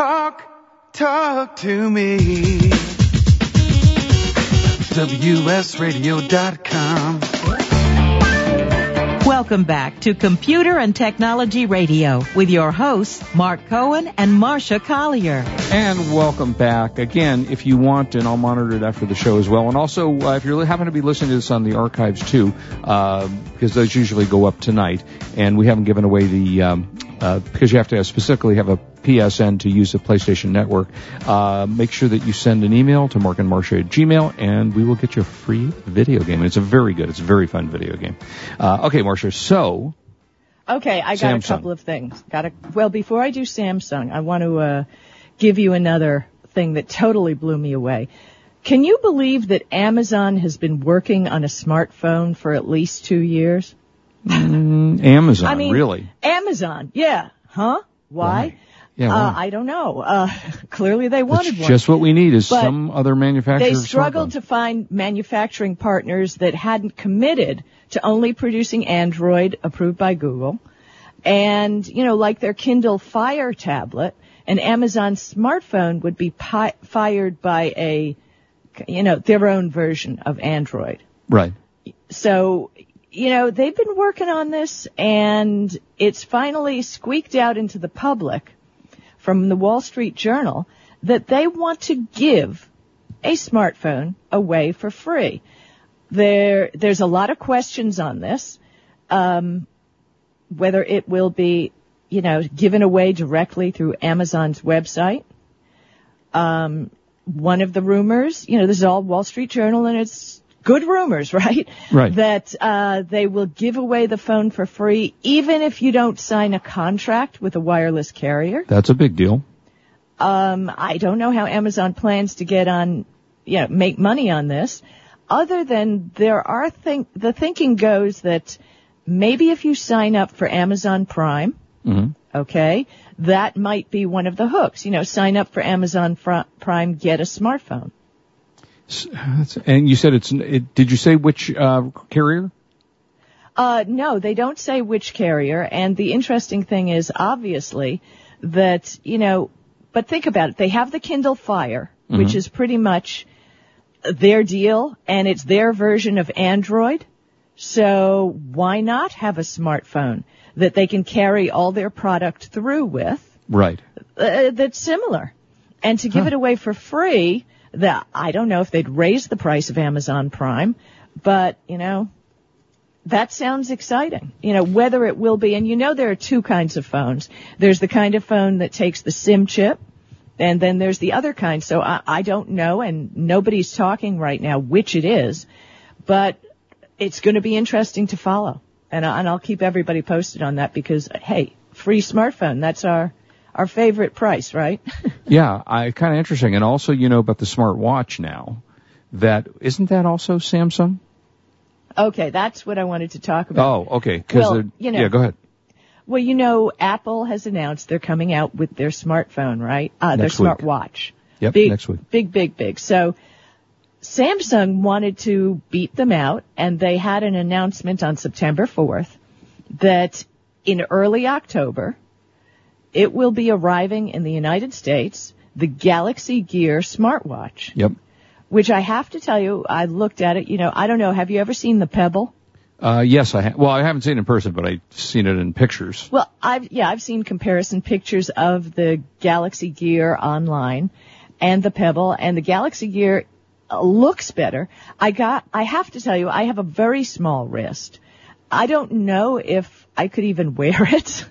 Talk, 0.00 0.40
talk 0.94 1.56
to 1.56 1.90
me. 1.90 2.16
WSRadio.com. 4.96 7.20
Welcome 9.26 9.64
back 9.64 10.00
to 10.00 10.14
Computer 10.14 10.78
and 10.78 10.96
Technology 10.96 11.66
Radio 11.66 12.22
with 12.34 12.48
your 12.48 12.72
hosts, 12.72 13.22
Mark 13.34 13.66
Cohen 13.66 14.10
and 14.16 14.32
Marsha 14.32 14.82
Collier. 14.82 15.44
And 15.70 16.14
welcome 16.14 16.54
back. 16.54 16.98
Again, 16.98 17.48
if 17.50 17.66
you 17.66 17.76
want, 17.76 18.14
and 18.14 18.26
I'll 18.26 18.38
monitor 18.38 18.74
it 18.74 18.82
after 18.82 19.04
the 19.04 19.14
show 19.14 19.36
as 19.36 19.50
well. 19.50 19.68
And 19.68 19.76
also, 19.76 20.18
uh, 20.18 20.36
if 20.36 20.46
you 20.46 20.60
happen 20.60 20.86
to 20.86 20.92
be 20.92 21.02
listening 21.02 21.28
to 21.28 21.36
this 21.36 21.50
on 21.50 21.62
the 21.62 21.76
archives 21.76 22.26
too, 22.30 22.54
uh, 22.84 23.28
because 23.52 23.74
those 23.74 23.94
usually 23.94 24.24
go 24.24 24.46
up 24.46 24.60
tonight, 24.60 25.04
and 25.36 25.58
we 25.58 25.66
haven't 25.66 25.84
given 25.84 26.04
away 26.04 26.24
the, 26.24 26.62
um, 26.62 26.88
uh, 27.20 27.38
because 27.40 27.72
you 27.72 27.78
have 27.78 27.88
to 27.88 28.02
specifically 28.04 28.56
have 28.56 28.68
a 28.68 28.76
PSN 28.76 29.60
to 29.60 29.68
use 29.68 29.92
the 29.92 29.98
PlayStation 29.98 30.50
Network. 30.50 30.88
Uh, 31.26 31.66
make 31.68 31.92
sure 31.92 32.08
that 32.08 32.18
you 32.18 32.32
send 32.32 32.64
an 32.64 32.72
email 32.72 33.08
to 33.08 33.18
Mark 33.18 33.38
and 33.38 33.50
Marsha 33.50 33.80
at 33.80 33.86
Gmail, 33.86 34.34
and 34.38 34.74
we 34.74 34.84
will 34.84 34.94
get 34.94 35.16
you 35.16 35.22
a 35.22 35.24
free 35.24 35.66
video 35.66 36.20
game. 36.20 36.40
And 36.40 36.46
it's 36.46 36.56
a 36.56 36.62
very 36.62 36.94
good, 36.94 37.08
it's 37.08 37.20
a 37.20 37.24
very 37.24 37.46
fun 37.46 37.68
video 37.68 37.96
game. 37.96 38.16
Uh, 38.58 38.80
okay, 38.84 39.02
Marsha. 39.02 39.32
So. 39.32 39.94
Okay, 40.68 41.00
I 41.00 41.16
got 41.16 41.40
Samsung. 41.40 41.44
a 41.44 41.48
couple 41.48 41.70
of 41.72 41.80
things. 41.80 42.22
Got 42.30 42.46
a 42.46 42.52
well 42.74 42.90
before 42.90 43.20
I 43.20 43.30
do 43.30 43.42
Samsung, 43.42 44.12
I 44.12 44.20
want 44.20 44.42
to 44.42 44.58
uh, 44.58 44.84
give 45.38 45.58
you 45.58 45.72
another 45.72 46.26
thing 46.50 46.74
that 46.74 46.88
totally 46.88 47.34
blew 47.34 47.58
me 47.58 47.72
away. 47.72 48.08
Can 48.62 48.84
you 48.84 48.98
believe 49.00 49.48
that 49.48 49.62
Amazon 49.72 50.36
has 50.36 50.58
been 50.58 50.80
working 50.80 51.28
on 51.28 51.44
a 51.44 51.48
smartphone 51.48 52.36
for 52.36 52.52
at 52.52 52.68
least 52.68 53.06
two 53.06 53.18
years? 53.18 53.74
Mm, 54.26 55.02
Amazon, 55.04 55.48
I 55.48 55.54
mean, 55.54 55.72
really? 55.72 56.10
Amazon, 56.22 56.92
yeah, 56.94 57.30
huh? 57.48 57.80
Why? 58.08 58.56
Yeah, 58.96 59.14
Uh. 59.14 59.32
I 59.34 59.48
don't 59.50 59.66
know. 59.66 60.00
Uh, 60.00 60.28
clearly 60.70 61.08
they 61.08 61.22
wanted 61.22 61.52
That's 61.54 61.60
one. 61.60 61.68
just 61.68 61.88
what 61.88 62.00
we 62.00 62.12
need 62.12 62.34
is 62.34 62.50
But 62.50 62.62
some 62.62 62.90
other 62.90 63.14
manufacturer. 63.16 63.70
They 63.70 63.74
struggled 63.74 64.32
to 64.32 64.42
find 64.42 64.90
manufacturing 64.90 65.76
partners 65.76 66.34
that 66.36 66.54
hadn't 66.54 66.96
committed 66.96 67.64
to 67.90 68.04
only 68.04 68.34
producing 68.34 68.86
Android 68.86 69.58
approved 69.62 69.96
by 69.96 70.14
Google. 70.14 70.58
And, 71.24 71.86
you 71.86 72.04
know, 72.04 72.16
like 72.16 72.40
their 72.40 72.54
Kindle 72.54 72.98
Fire 72.98 73.52
tablet, 73.52 74.14
an 74.46 74.58
Amazon 74.58 75.14
smartphone 75.14 76.02
would 76.02 76.16
be 76.16 76.30
pi- 76.30 76.74
fired 76.82 77.40
by 77.40 77.72
a, 77.76 78.16
you 78.86 79.02
know, 79.02 79.16
their 79.16 79.46
own 79.46 79.70
version 79.70 80.18
of 80.20 80.40
Android. 80.40 81.02
Right. 81.28 81.52
So, 82.10 82.70
you 83.10 83.30
know, 83.30 83.50
they've 83.50 83.74
been 83.74 83.96
working 83.96 84.28
on 84.28 84.50
this 84.50 84.86
and 84.96 85.76
it's 85.98 86.22
finally 86.22 86.82
squeaked 86.82 87.34
out 87.34 87.56
into 87.56 87.78
the 87.78 87.88
public 87.88 88.52
from 89.18 89.48
the 89.48 89.56
Wall 89.56 89.80
Street 89.80 90.14
Journal 90.14 90.66
that 91.02 91.26
they 91.26 91.46
want 91.46 91.82
to 91.82 92.06
give 92.14 92.68
a 93.24 93.32
smartphone 93.32 94.14
away 94.30 94.72
for 94.72 94.90
free. 94.90 95.42
There, 96.10 96.70
there's 96.74 97.00
a 97.00 97.06
lot 97.06 97.30
of 97.30 97.38
questions 97.38 98.00
on 98.00 98.20
this. 98.20 98.58
Um, 99.08 99.66
whether 100.56 100.82
it 100.82 101.08
will 101.08 101.30
be, 101.30 101.72
you 102.08 102.22
know, 102.22 102.42
given 102.42 102.82
away 102.82 103.12
directly 103.12 103.70
through 103.70 103.94
Amazon's 104.02 104.62
website. 104.62 105.24
Um, 106.34 106.90
one 107.24 107.60
of 107.60 107.72
the 107.72 107.82
rumors, 107.82 108.48
you 108.48 108.58
know, 108.58 108.66
this 108.66 108.78
is 108.78 108.84
all 108.84 109.02
Wall 109.02 109.24
Street 109.24 109.50
Journal 109.50 109.86
and 109.86 109.98
it's 109.98 110.39
good 110.62 110.82
rumors, 110.84 111.32
right? 111.42 111.68
Right. 111.92 112.14
That, 112.14 112.54
uh, 112.60 113.02
they 113.02 113.26
will 113.26 113.46
give 113.46 113.76
away 113.76 114.06
the 114.06 114.18
phone 114.18 114.50
for 114.50 114.66
free 114.66 115.14
even 115.22 115.62
if 115.62 115.82
you 115.82 115.92
don't 115.92 116.18
sign 116.18 116.54
a 116.54 116.60
contract 116.60 117.40
with 117.40 117.56
a 117.56 117.60
wireless 117.60 118.12
carrier. 118.12 118.64
That's 118.66 118.90
a 118.90 118.94
big 118.94 119.16
deal. 119.16 119.42
Um, 120.18 120.70
I 120.76 120.98
don't 120.98 121.18
know 121.18 121.32
how 121.32 121.46
Amazon 121.46 121.94
plans 121.94 122.36
to 122.36 122.44
get 122.44 122.68
on, 122.68 123.06
you 123.46 123.60
know, 123.60 123.68
make 123.68 123.98
money 123.98 124.30
on 124.30 124.48
this, 124.48 124.82
other 125.30 125.64
than 125.64 126.10
there 126.14 126.46
are 126.46 126.68
think 126.68 127.08
the 127.14 127.32
thinking 127.32 127.76
goes 127.76 128.20
that 128.20 128.58
maybe 129.06 129.50
if 129.50 129.64
you 129.64 129.74
sign 129.74 130.16
up 130.16 130.32
for 130.32 130.46
Amazon 130.46 131.06
Prime, 131.06 131.58
hmm 131.84 132.08
okay, 132.34 132.86
that 133.18 133.56
might 133.56 133.90
be 133.90 134.06
one 134.06 134.26
of 134.26 134.36
the 134.36 134.48
hooks. 134.48 134.84
You 134.84 134.92
know, 134.92 135.02
sign 135.02 135.36
up 135.36 135.48
for 135.48 135.62
Amazon 135.62 136.16
Prime, 136.16 136.94
get 136.94 137.20
a 137.20 137.24
smartphone. 137.24 137.90
And 139.66 139.88
you 139.88 139.96
said 139.96 140.14
it's. 140.14 140.32
It, 140.32 140.74
did 140.74 140.90
you 140.90 140.96
say 140.96 141.16
which 141.16 141.54
uh, 141.54 141.90
carrier? 142.08 142.50
Uh, 143.56 143.84
no, 143.86 144.18
they 144.18 144.34
don't 144.34 144.58
say 144.58 144.80
which 144.82 145.12
carrier. 145.14 145.62
And 145.62 145.96
the 145.96 146.12
interesting 146.12 146.62
thing 146.64 146.88
is, 146.88 147.12
obviously, 147.14 148.00
that, 148.42 148.98
you 149.02 149.18
know, 149.18 149.50
but 149.92 150.06
think 150.08 150.26
about 150.26 150.50
it. 150.50 150.56
They 150.56 150.68
have 150.68 150.90
the 150.90 151.00
Kindle 151.00 151.34
Fire, 151.34 151.90
which 152.08 152.34
is 152.34 152.48
pretty 152.48 152.78
much 152.78 153.26
their 154.02 154.42
deal, 154.44 154.96
and 155.06 155.28
it's 155.28 155.44
their 155.44 155.72
version 155.72 156.18
of 156.18 156.30
Android. 156.36 157.04
So 157.56 158.34
why 158.52 158.80
not 158.80 159.12
have 159.12 159.36
a 159.38 159.42
smartphone 159.42 160.24
that 160.56 160.74
they 160.74 160.86
can 160.86 161.04
carry 161.04 161.50
all 161.50 161.72
their 161.72 161.90
product 161.90 162.46
through 162.46 162.86
with 162.86 163.38
Right. 163.48 163.80
uh, 164.16 164.50
that's 164.52 164.78
similar? 164.78 165.34
And 165.82 165.98
to 165.98 166.08
give 166.08 166.22
Huh. 166.22 166.28
it 166.28 166.32
away 166.32 166.56
for 166.56 166.72
free, 166.72 167.44
that 167.72 168.06
I 168.14 168.32
don't 168.32 168.48
know 168.48 168.60
if 168.60 168.70
they'd 168.70 168.88
raise 168.88 169.28
the 169.28 169.36
price 169.36 169.70
of 169.70 169.78
Amazon 169.78 170.30
Prime, 170.30 170.74
but 171.22 171.58
you 171.68 171.78
know, 171.78 172.08
that 173.06 173.32
sounds 173.32 173.70
exciting. 173.70 174.32
You 174.42 174.52
know, 174.52 174.62
whether 174.62 175.04
it 175.06 175.16
will 175.16 175.36
be, 175.36 175.54
and 175.54 175.66
you 175.66 175.76
know 175.76 175.94
there 175.94 176.10
are 176.10 176.16
two 176.16 176.42
kinds 176.42 176.76
of 176.76 176.86
phones. 176.86 177.28
There's 177.58 177.80
the 177.80 177.88
kind 177.88 178.14
of 178.14 178.24
phone 178.24 178.58
that 178.58 178.72
takes 178.72 179.02
the 179.02 179.10
SIM 179.10 179.46
chip, 179.46 179.78
and 180.38 180.60
then 180.60 180.78
there's 180.78 180.98
the 180.98 181.12
other 181.12 181.32
kind. 181.32 181.62
So 181.62 181.80
I, 181.80 182.00
I 182.06 182.22
don't 182.22 182.50
know, 182.50 182.80
and 182.80 183.16
nobody's 183.16 183.74
talking 183.74 184.18
right 184.18 184.40
now 184.40 184.58
which 184.58 184.96
it 184.96 185.04
is, 185.04 185.46
but 186.06 186.42
it's 186.98 187.20
going 187.20 187.36
to 187.36 187.40
be 187.40 187.56
interesting 187.56 188.08
to 188.08 188.16
follow. 188.16 188.60
And, 188.90 189.04
and 189.04 189.28
I'll 189.28 189.38
keep 189.38 189.62
everybody 189.62 190.02
posted 190.02 190.42
on 190.42 190.56
that 190.56 190.74
because, 190.74 191.08
hey, 191.22 191.54
free 191.72 192.02
smartphone, 192.02 192.60
that's 192.60 192.84
our, 192.84 193.12
our 193.60 193.66
favorite 193.66 194.14
price, 194.14 194.54
right? 194.54 194.80
Yeah, 195.26 195.62
I 195.64 195.92
kind 195.92 196.12
of 196.14 196.18
interesting. 196.18 196.56
And 196.56 196.64
also, 196.64 196.90
you 196.92 197.08
know 197.08 197.20
about 197.20 197.38
the 197.38 197.46
smart 197.46 197.76
watch 197.78 198.18
now. 198.18 198.62
That 199.12 199.46
isn't 199.60 199.90
that 199.90 200.04
also 200.04 200.38
Samsung? 200.38 200.98
okay, 201.96 202.30
that's 202.30 202.66
what 202.66 202.78
I 202.78 202.84
wanted 202.84 203.12
to 203.12 203.20
talk 203.20 203.50
about. 203.50 203.64
Oh, 203.88 203.96
okay. 203.98 204.16
Because 204.18 204.50
Well, 204.50 204.62
you 204.78 204.90
know- 204.90 205.00
yeah, 205.00 205.08
go 205.08 205.18
ahead. 205.20 205.34
Well, 206.06 206.18
you 206.20 206.34
know, 206.34 206.72
Apple 206.80 207.24
has 207.26 207.46
announced 207.46 207.88
they're 207.88 208.00
coming 208.00 208.32
out 208.32 208.52
with 208.54 208.74
their 208.74 208.88
smartphone, 208.88 209.60
right? 209.62 209.92
Uh, 210.00 210.16
their 210.16 210.24
Next 210.24 210.40
week. 210.40 210.50
smartwatch. 210.50 211.12
Yep, 211.38 211.52
big, 211.54 211.70
next 211.70 211.86
week. 211.88 212.00
Big, 212.10 212.32
big, 212.32 212.56
big. 212.56 212.78
So 212.80 213.14
Samsung 214.02 214.82
wanted 214.82 215.18
to 215.18 215.60
beat 215.70 215.94
them 215.94 216.10
out 216.10 216.42
and 216.56 216.80
they 216.80 216.96
had 216.96 217.22
an 217.22 217.34
announcement 217.36 218.02
on 218.02 218.16
September 218.16 218.66
4th 218.66 219.14
that 219.78 220.24
in 220.64 220.82
early 220.90 221.28
October, 221.28 221.96
it 222.92 223.12
will 223.12 223.30
be 223.30 223.50
arriving 223.50 224.08
in 224.08 224.22
the 224.22 224.32
United 224.32 224.74
States, 224.74 225.32
the 225.56 225.66
Galaxy 225.66 226.40
Gear 226.40 226.80
smartwatch, 226.80 227.72
Yep. 227.74 227.92
which 228.48 228.70
I 228.70 228.80
have 228.80 229.10
to 229.10 229.20
tell 229.20 229.38
you, 229.40 229.64
I 229.68 229.84
looked 229.86 230.20
at 230.20 230.36
it, 230.36 230.48
you 230.48 230.58
know, 230.58 230.70
I 230.74 230.86
don't 230.86 230.98
know, 230.98 231.12
have 231.12 231.30
you 231.30 231.40
ever 231.40 231.54
seen 231.54 231.78
the 231.78 231.86
Pebble? 231.86 232.34
Uh, 232.82 233.04
yes, 233.06 233.34
I 233.34 233.42
ha- 233.42 233.52
well, 233.56 233.70
I 233.70 233.82
haven't 233.82 234.02
seen 234.02 234.16
it 234.16 234.20
in 234.20 234.24
person, 234.24 234.52
but 234.52 234.64
I've 234.66 234.80
seen 234.90 235.26
it 235.26 235.36
in 235.36 235.52
pictures. 235.52 236.08
Well, 236.10 236.30
I've 236.42 236.72
yeah, 236.72 236.88
I've 236.88 237.02
seen 237.02 237.24
comparison 237.24 237.82
pictures 237.82 238.30
of 238.30 238.74
the 238.74 239.02
Galaxy 239.20 239.68
Gear 239.68 240.16
online 240.18 240.88
and 241.42 241.62
the 241.62 241.70
Pebble, 241.70 242.12
and 242.18 242.36
the 242.38 242.40
Galaxy 242.40 242.86
Gear 242.88 243.26
uh, 243.70 243.82
looks 243.82 244.30
better. 244.30 244.70
I 244.98 245.10
got, 245.10 245.44
I 245.52 245.62
have 245.64 245.90
to 245.90 246.00
tell 246.00 246.16
you, 246.16 246.30
I 246.30 246.44
have 246.44 246.56
a 246.58 246.62
very 246.62 247.04
small 247.04 247.46
wrist. 247.46 248.00
I 248.50 248.66
don't 248.66 248.90
know 248.92 249.36
if 249.36 249.86
I 249.94 250.08
could 250.08 250.24
even 250.24 250.54
wear 250.60 250.74
it. 250.90 251.26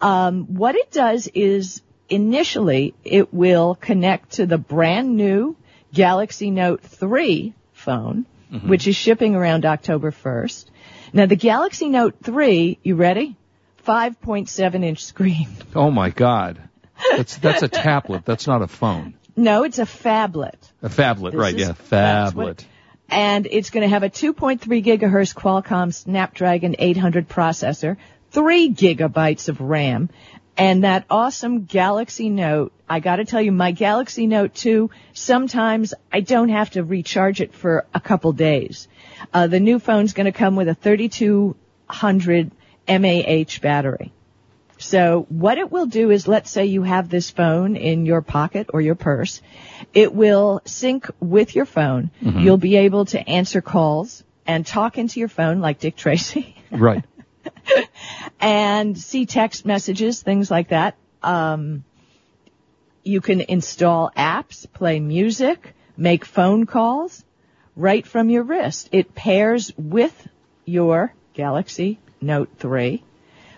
Um, 0.00 0.44
what 0.54 0.74
it 0.74 0.90
does 0.90 1.28
is 1.34 1.82
initially 2.08 2.94
it 3.04 3.32
will 3.32 3.74
connect 3.74 4.32
to 4.32 4.46
the 4.46 4.58
brand 4.58 5.16
new 5.16 5.56
Galaxy 5.92 6.50
Note 6.50 6.82
3 6.82 7.54
phone, 7.72 8.26
which 8.64 8.86
is 8.86 8.94
shipping 8.96 9.34
around 9.34 9.64
October 9.66 10.10
1st. 10.12 10.66
Now 11.12 11.26
the 11.26 11.36
Galaxy 11.36 11.88
Note 11.88 12.16
3, 12.22 12.78
you 12.82 12.94
ready? 12.96 13.36
5.7 13.86 14.84
inch 14.84 15.04
screen. 15.04 15.48
Oh 15.74 15.90
my 15.90 16.10
God, 16.10 16.58
that's 17.16 17.36
that's 17.36 17.62
a 17.62 17.68
tablet. 17.68 18.24
That's 18.24 18.46
not 18.46 18.62
a 18.62 18.66
phone. 18.66 19.14
No, 19.36 19.64
it's 19.64 19.78
a 19.78 19.84
phablet. 19.84 20.54
A 20.82 20.88
phablet, 20.88 21.32
This 21.32 21.38
right? 21.40 21.54
is- 21.54 21.68
yeah, 21.68 21.72
phablet. 21.74 22.64
And 23.08 23.46
it's 23.48 23.70
going 23.70 23.82
to 23.82 23.88
have 23.88 24.02
a 24.02 24.10
2.3 24.10 24.60
gigahertz 24.82 25.34
Qualcomm 25.34 25.92
Snapdragon 25.94 26.74
800 26.78 27.28
processor, 27.28 27.98
3 28.36 28.74
gigabytes 28.74 29.48
of 29.48 29.62
RAM, 29.62 30.10
and 30.58 30.84
that 30.84 31.06
awesome 31.08 31.64
Galaxy 31.64 32.28
Note. 32.28 32.70
I 32.86 33.00
got 33.00 33.16
to 33.16 33.24
tell 33.24 33.40
you, 33.40 33.50
my 33.50 33.72
Galaxy 33.72 34.26
Note 34.26 34.54
2, 34.54 34.90
sometimes 35.14 35.94
I 36.12 36.20
don't 36.20 36.50
have 36.50 36.68
to 36.72 36.84
recharge 36.84 37.40
it 37.40 37.54
for 37.54 37.86
a 37.94 37.98
couple 37.98 38.34
days. 38.34 38.88
Uh, 39.32 39.46
the 39.46 39.58
new 39.58 39.78
phone's 39.78 40.12
going 40.12 40.26
to 40.26 40.32
come 40.32 40.54
with 40.54 40.68
a 40.68 40.74
3200 40.74 42.50
mAh 42.86 43.58
battery. 43.62 44.12
So 44.76 45.24
what 45.30 45.56
it 45.56 45.72
will 45.72 45.86
do 45.86 46.10
is, 46.10 46.28
let's 46.28 46.50
say 46.50 46.66
you 46.66 46.82
have 46.82 47.08
this 47.08 47.30
phone 47.30 47.74
in 47.74 48.04
your 48.04 48.20
pocket 48.20 48.68
or 48.74 48.82
your 48.82 48.96
purse. 48.96 49.40
It 49.94 50.14
will 50.14 50.60
sync 50.66 51.08
with 51.20 51.56
your 51.56 51.64
phone. 51.64 52.10
Mm-hmm. 52.22 52.40
You'll 52.40 52.58
be 52.58 52.76
able 52.76 53.06
to 53.06 53.26
answer 53.26 53.62
calls 53.62 54.24
and 54.46 54.66
talk 54.66 54.98
into 54.98 55.20
your 55.20 55.30
phone 55.30 55.60
like 55.60 55.80
Dick 55.80 55.96
Tracy 55.96 56.56
Right. 56.70 57.02
and 58.40 58.98
see 58.98 59.26
text 59.26 59.66
messages, 59.66 60.22
things 60.22 60.50
like 60.50 60.68
that. 60.68 60.96
Um, 61.22 61.84
you 63.02 63.20
can 63.20 63.40
install 63.40 64.10
apps, 64.16 64.66
play 64.72 65.00
music, 65.00 65.74
make 65.96 66.24
phone 66.24 66.66
calls 66.66 67.24
right 67.76 68.06
from 68.06 68.30
your 68.30 68.42
wrist. 68.42 68.88
It 68.92 69.14
pairs 69.14 69.72
with 69.76 70.28
your 70.64 71.14
Galaxy 71.34 71.98
Note 72.20 72.48
3, 72.58 73.02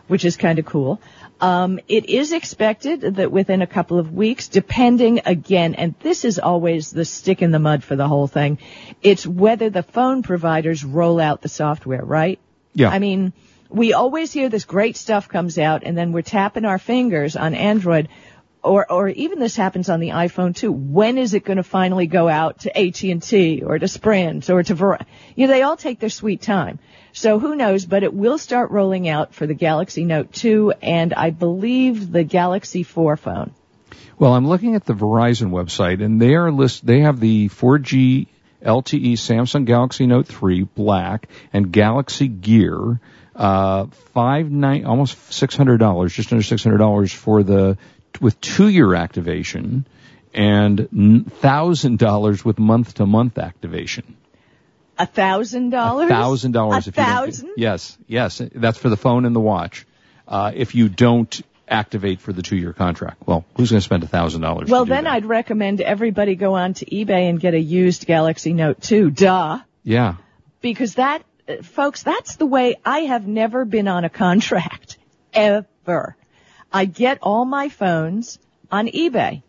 which 0.07 0.25
is 0.25 0.37
kind 0.37 0.59
of 0.59 0.67
cool. 0.67 1.01
Um, 1.41 1.79
it 1.87 2.07
is 2.07 2.33
expected 2.33 3.01
that 3.17 3.31
within 3.31 3.63
a 3.63 3.67
couple 3.67 3.99
of 3.99 4.13
weeks, 4.13 4.49
depending 4.49 5.21
again, 5.25 5.75
and 5.77 5.95
this 6.01 6.25
is 6.25 6.39
always 6.39 6.91
the 6.91 7.05
stick 7.05 7.43
in 7.43 7.53
the 7.53 7.61
mud 7.61 7.85
for 7.85 7.95
the 7.95 8.09
whole 8.09 8.27
thing, 8.27 8.59
it's 9.03 9.27
whether 9.27 9.71
the 9.71 9.85
phone 9.85 10.23
providers 10.23 10.85
roll 10.85 11.21
out 11.21 11.41
the 11.41 11.49
software, 11.49 12.05
right? 12.05 12.41
Yeah. 12.75 12.91
I 12.91 12.99
mean, 12.99 13.33
we 13.69 13.93
always 13.93 14.33
hear 14.33 14.49
this 14.49 14.65
great 14.65 14.97
stuff 14.97 15.29
comes 15.29 15.59
out 15.59 15.83
and 15.85 15.97
then 15.97 16.13
we're 16.13 16.23
tapping 16.23 16.65
our 16.65 16.79
fingers 16.79 17.37
on 17.37 17.55
Android 17.55 18.09
or, 18.63 18.91
or 18.91 19.09
even 19.09 19.39
this 19.39 19.57
happens 19.57 19.89
on 19.89 20.01
the 20.01 20.11
iPhone 20.11 20.55
too. 20.55 20.73
When 20.73 21.17
is 21.17 21.35
it 21.35 21.45
going 21.45 21.59
to 21.59 21.63
finally 21.63 22.07
go 22.07 22.29
out 22.29 22.61
to 22.61 22.77
AT&T 22.77 23.63
or 23.65 23.79
to 23.79 23.89
Sprint 23.89 24.51
or 24.51 24.63
to 24.63 24.75
Verizon? 24.75 25.07
You 25.37 25.47
know, 25.47 25.53
they 25.53 25.63
all 25.63 25.77
take 25.77 26.01
their 26.01 26.11
sweet 26.11 26.43
time. 26.43 26.79
So 27.13 27.39
who 27.39 27.57
knows, 27.57 27.87
but 27.87 28.03
it 28.03 28.13
will 28.13 28.39
start 28.39 28.71
rolling 28.71 29.09
out 29.09 29.35
for 29.35 29.47
the 29.47 29.55
Galaxy 29.55 30.05
Note 30.05 30.33
2 30.33 30.75
and 30.83 31.15
I 31.15 31.31
believe 31.31 32.11
the 32.11 32.25
Galaxy 32.25 32.83
4 32.83 33.17
phone. 33.17 33.53
Well, 34.19 34.35
I'm 34.35 34.49
looking 34.49 34.75
at 34.75 34.85
the 34.85 34.95
Verizon 34.95 35.51
website, 35.51 36.03
and 36.05 36.21
they 36.21 36.35
are 36.35 36.51
list. 36.51 36.85
They 36.85 37.01
have 37.01 37.21
the 37.21 37.49
4G 37.49 38.27
LTE 38.65 39.13
Samsung 39.13 39.65
Galaxy 39.65 40.07
Note 40.07 40.27
3 40.27 40.65
Black 40.65 41.29
and 41.53 41.71
Galaxy 41.71 42.27
Gear, 42.27 43.01
uh, 43.39 43.87
five 44.13 44.51
nine, 44.51 44.85
almost 44.85 45.33
six 45.33 45.57
hundred 45.57 45.79
dollars, 45.79 46.13
just 46.13 46.31
under 46.33 46.43
six 46.43 46.63
hundred 46.63 46.79
dollars 46.79 47.13
for 47.13 47.43
the 47.43 47.79
with 48.21 48.39
two 48.41 48.69
year 48.69 48.95
activation, 48.95 49.87
and 50.35 51.33
thousand 51.41 51.99
dollars 51.99 52.45
with 52.45 52.59
month 52.59 52.95
to 52.95 53.07
month 53.07 53.39
activation. 53.39 54.17
A 54.99 55.07
thousand 55.07 55.71
dollars? 55.71 56.09
thousand 56.11 56.53
dollars 56.53 56.87
A 56.87 56.91
if 56.91 56.97
you 56.97 57.05
don't 57.05 57.15
thousand? 57.15 57.51
yes 57.57 57.97
yes 58.09 58.43
that's 58.53 58.79
for 58.79 58.89
the 58.89 58.97
phone 58.97 59.25
and 59.25 59.37
the 59.37 59.41
watch 59.41 59.87
uh, 60.27 60.51
if 60.53 60.75
you 60.75 60.89
don't 60.89 61.41
activate 61.69 62.21
for 62.21 62.33
the 62.33 62.43
two 62.43 62.57
year 62.57 62.73
contract 62.73 63.23
well 63.25 63.45
who's 63.57 63.71
going 63.71 63.79
to 63.79 63.85
spend 63.85 64.03
a 64.03 64.09
thousand 64.09 64.41
dollars 64.41 64.69
Well, 64.69 64.87
then 64.87 65.05
that? 65.05 65.13
I'd 65.13 65.25
recommend 65.27 65.81
everybody 65.81 66.35
go 66.35 66.55
on 66.55 66.75
to 66.75 66.87
eBay 66.87 67.31
and 67.31 67.39
get 67.39 67.55
a 67.55 67.61
used 67.61 68.07
Galaxy 68.07 68.53
Note 68.53 68.81
2. 68.81 69.11
Duh. 69.13 69.61
yeah 69.85 70.17
because 70.61 70.97
that, 70.97 71.23
folks, 71.63 72.03
that's 72.03 72.37
the 72.37 72.47
way 72.47 72.77
I 72.85 73.01
have 73.01 73.27
never 73.27 73.65
been 73.65 73.89
on 73.89 74.05
a 74.05 74.11
contract 74.11 74.99
ever. 75.33 76.17
I 76.73 76.85
get 76.85 77.19
all 77.23 77.45
my 77.45 77.69
phones 77.69 78.39
on 78.71 78.87
eBay. 78.89 79.43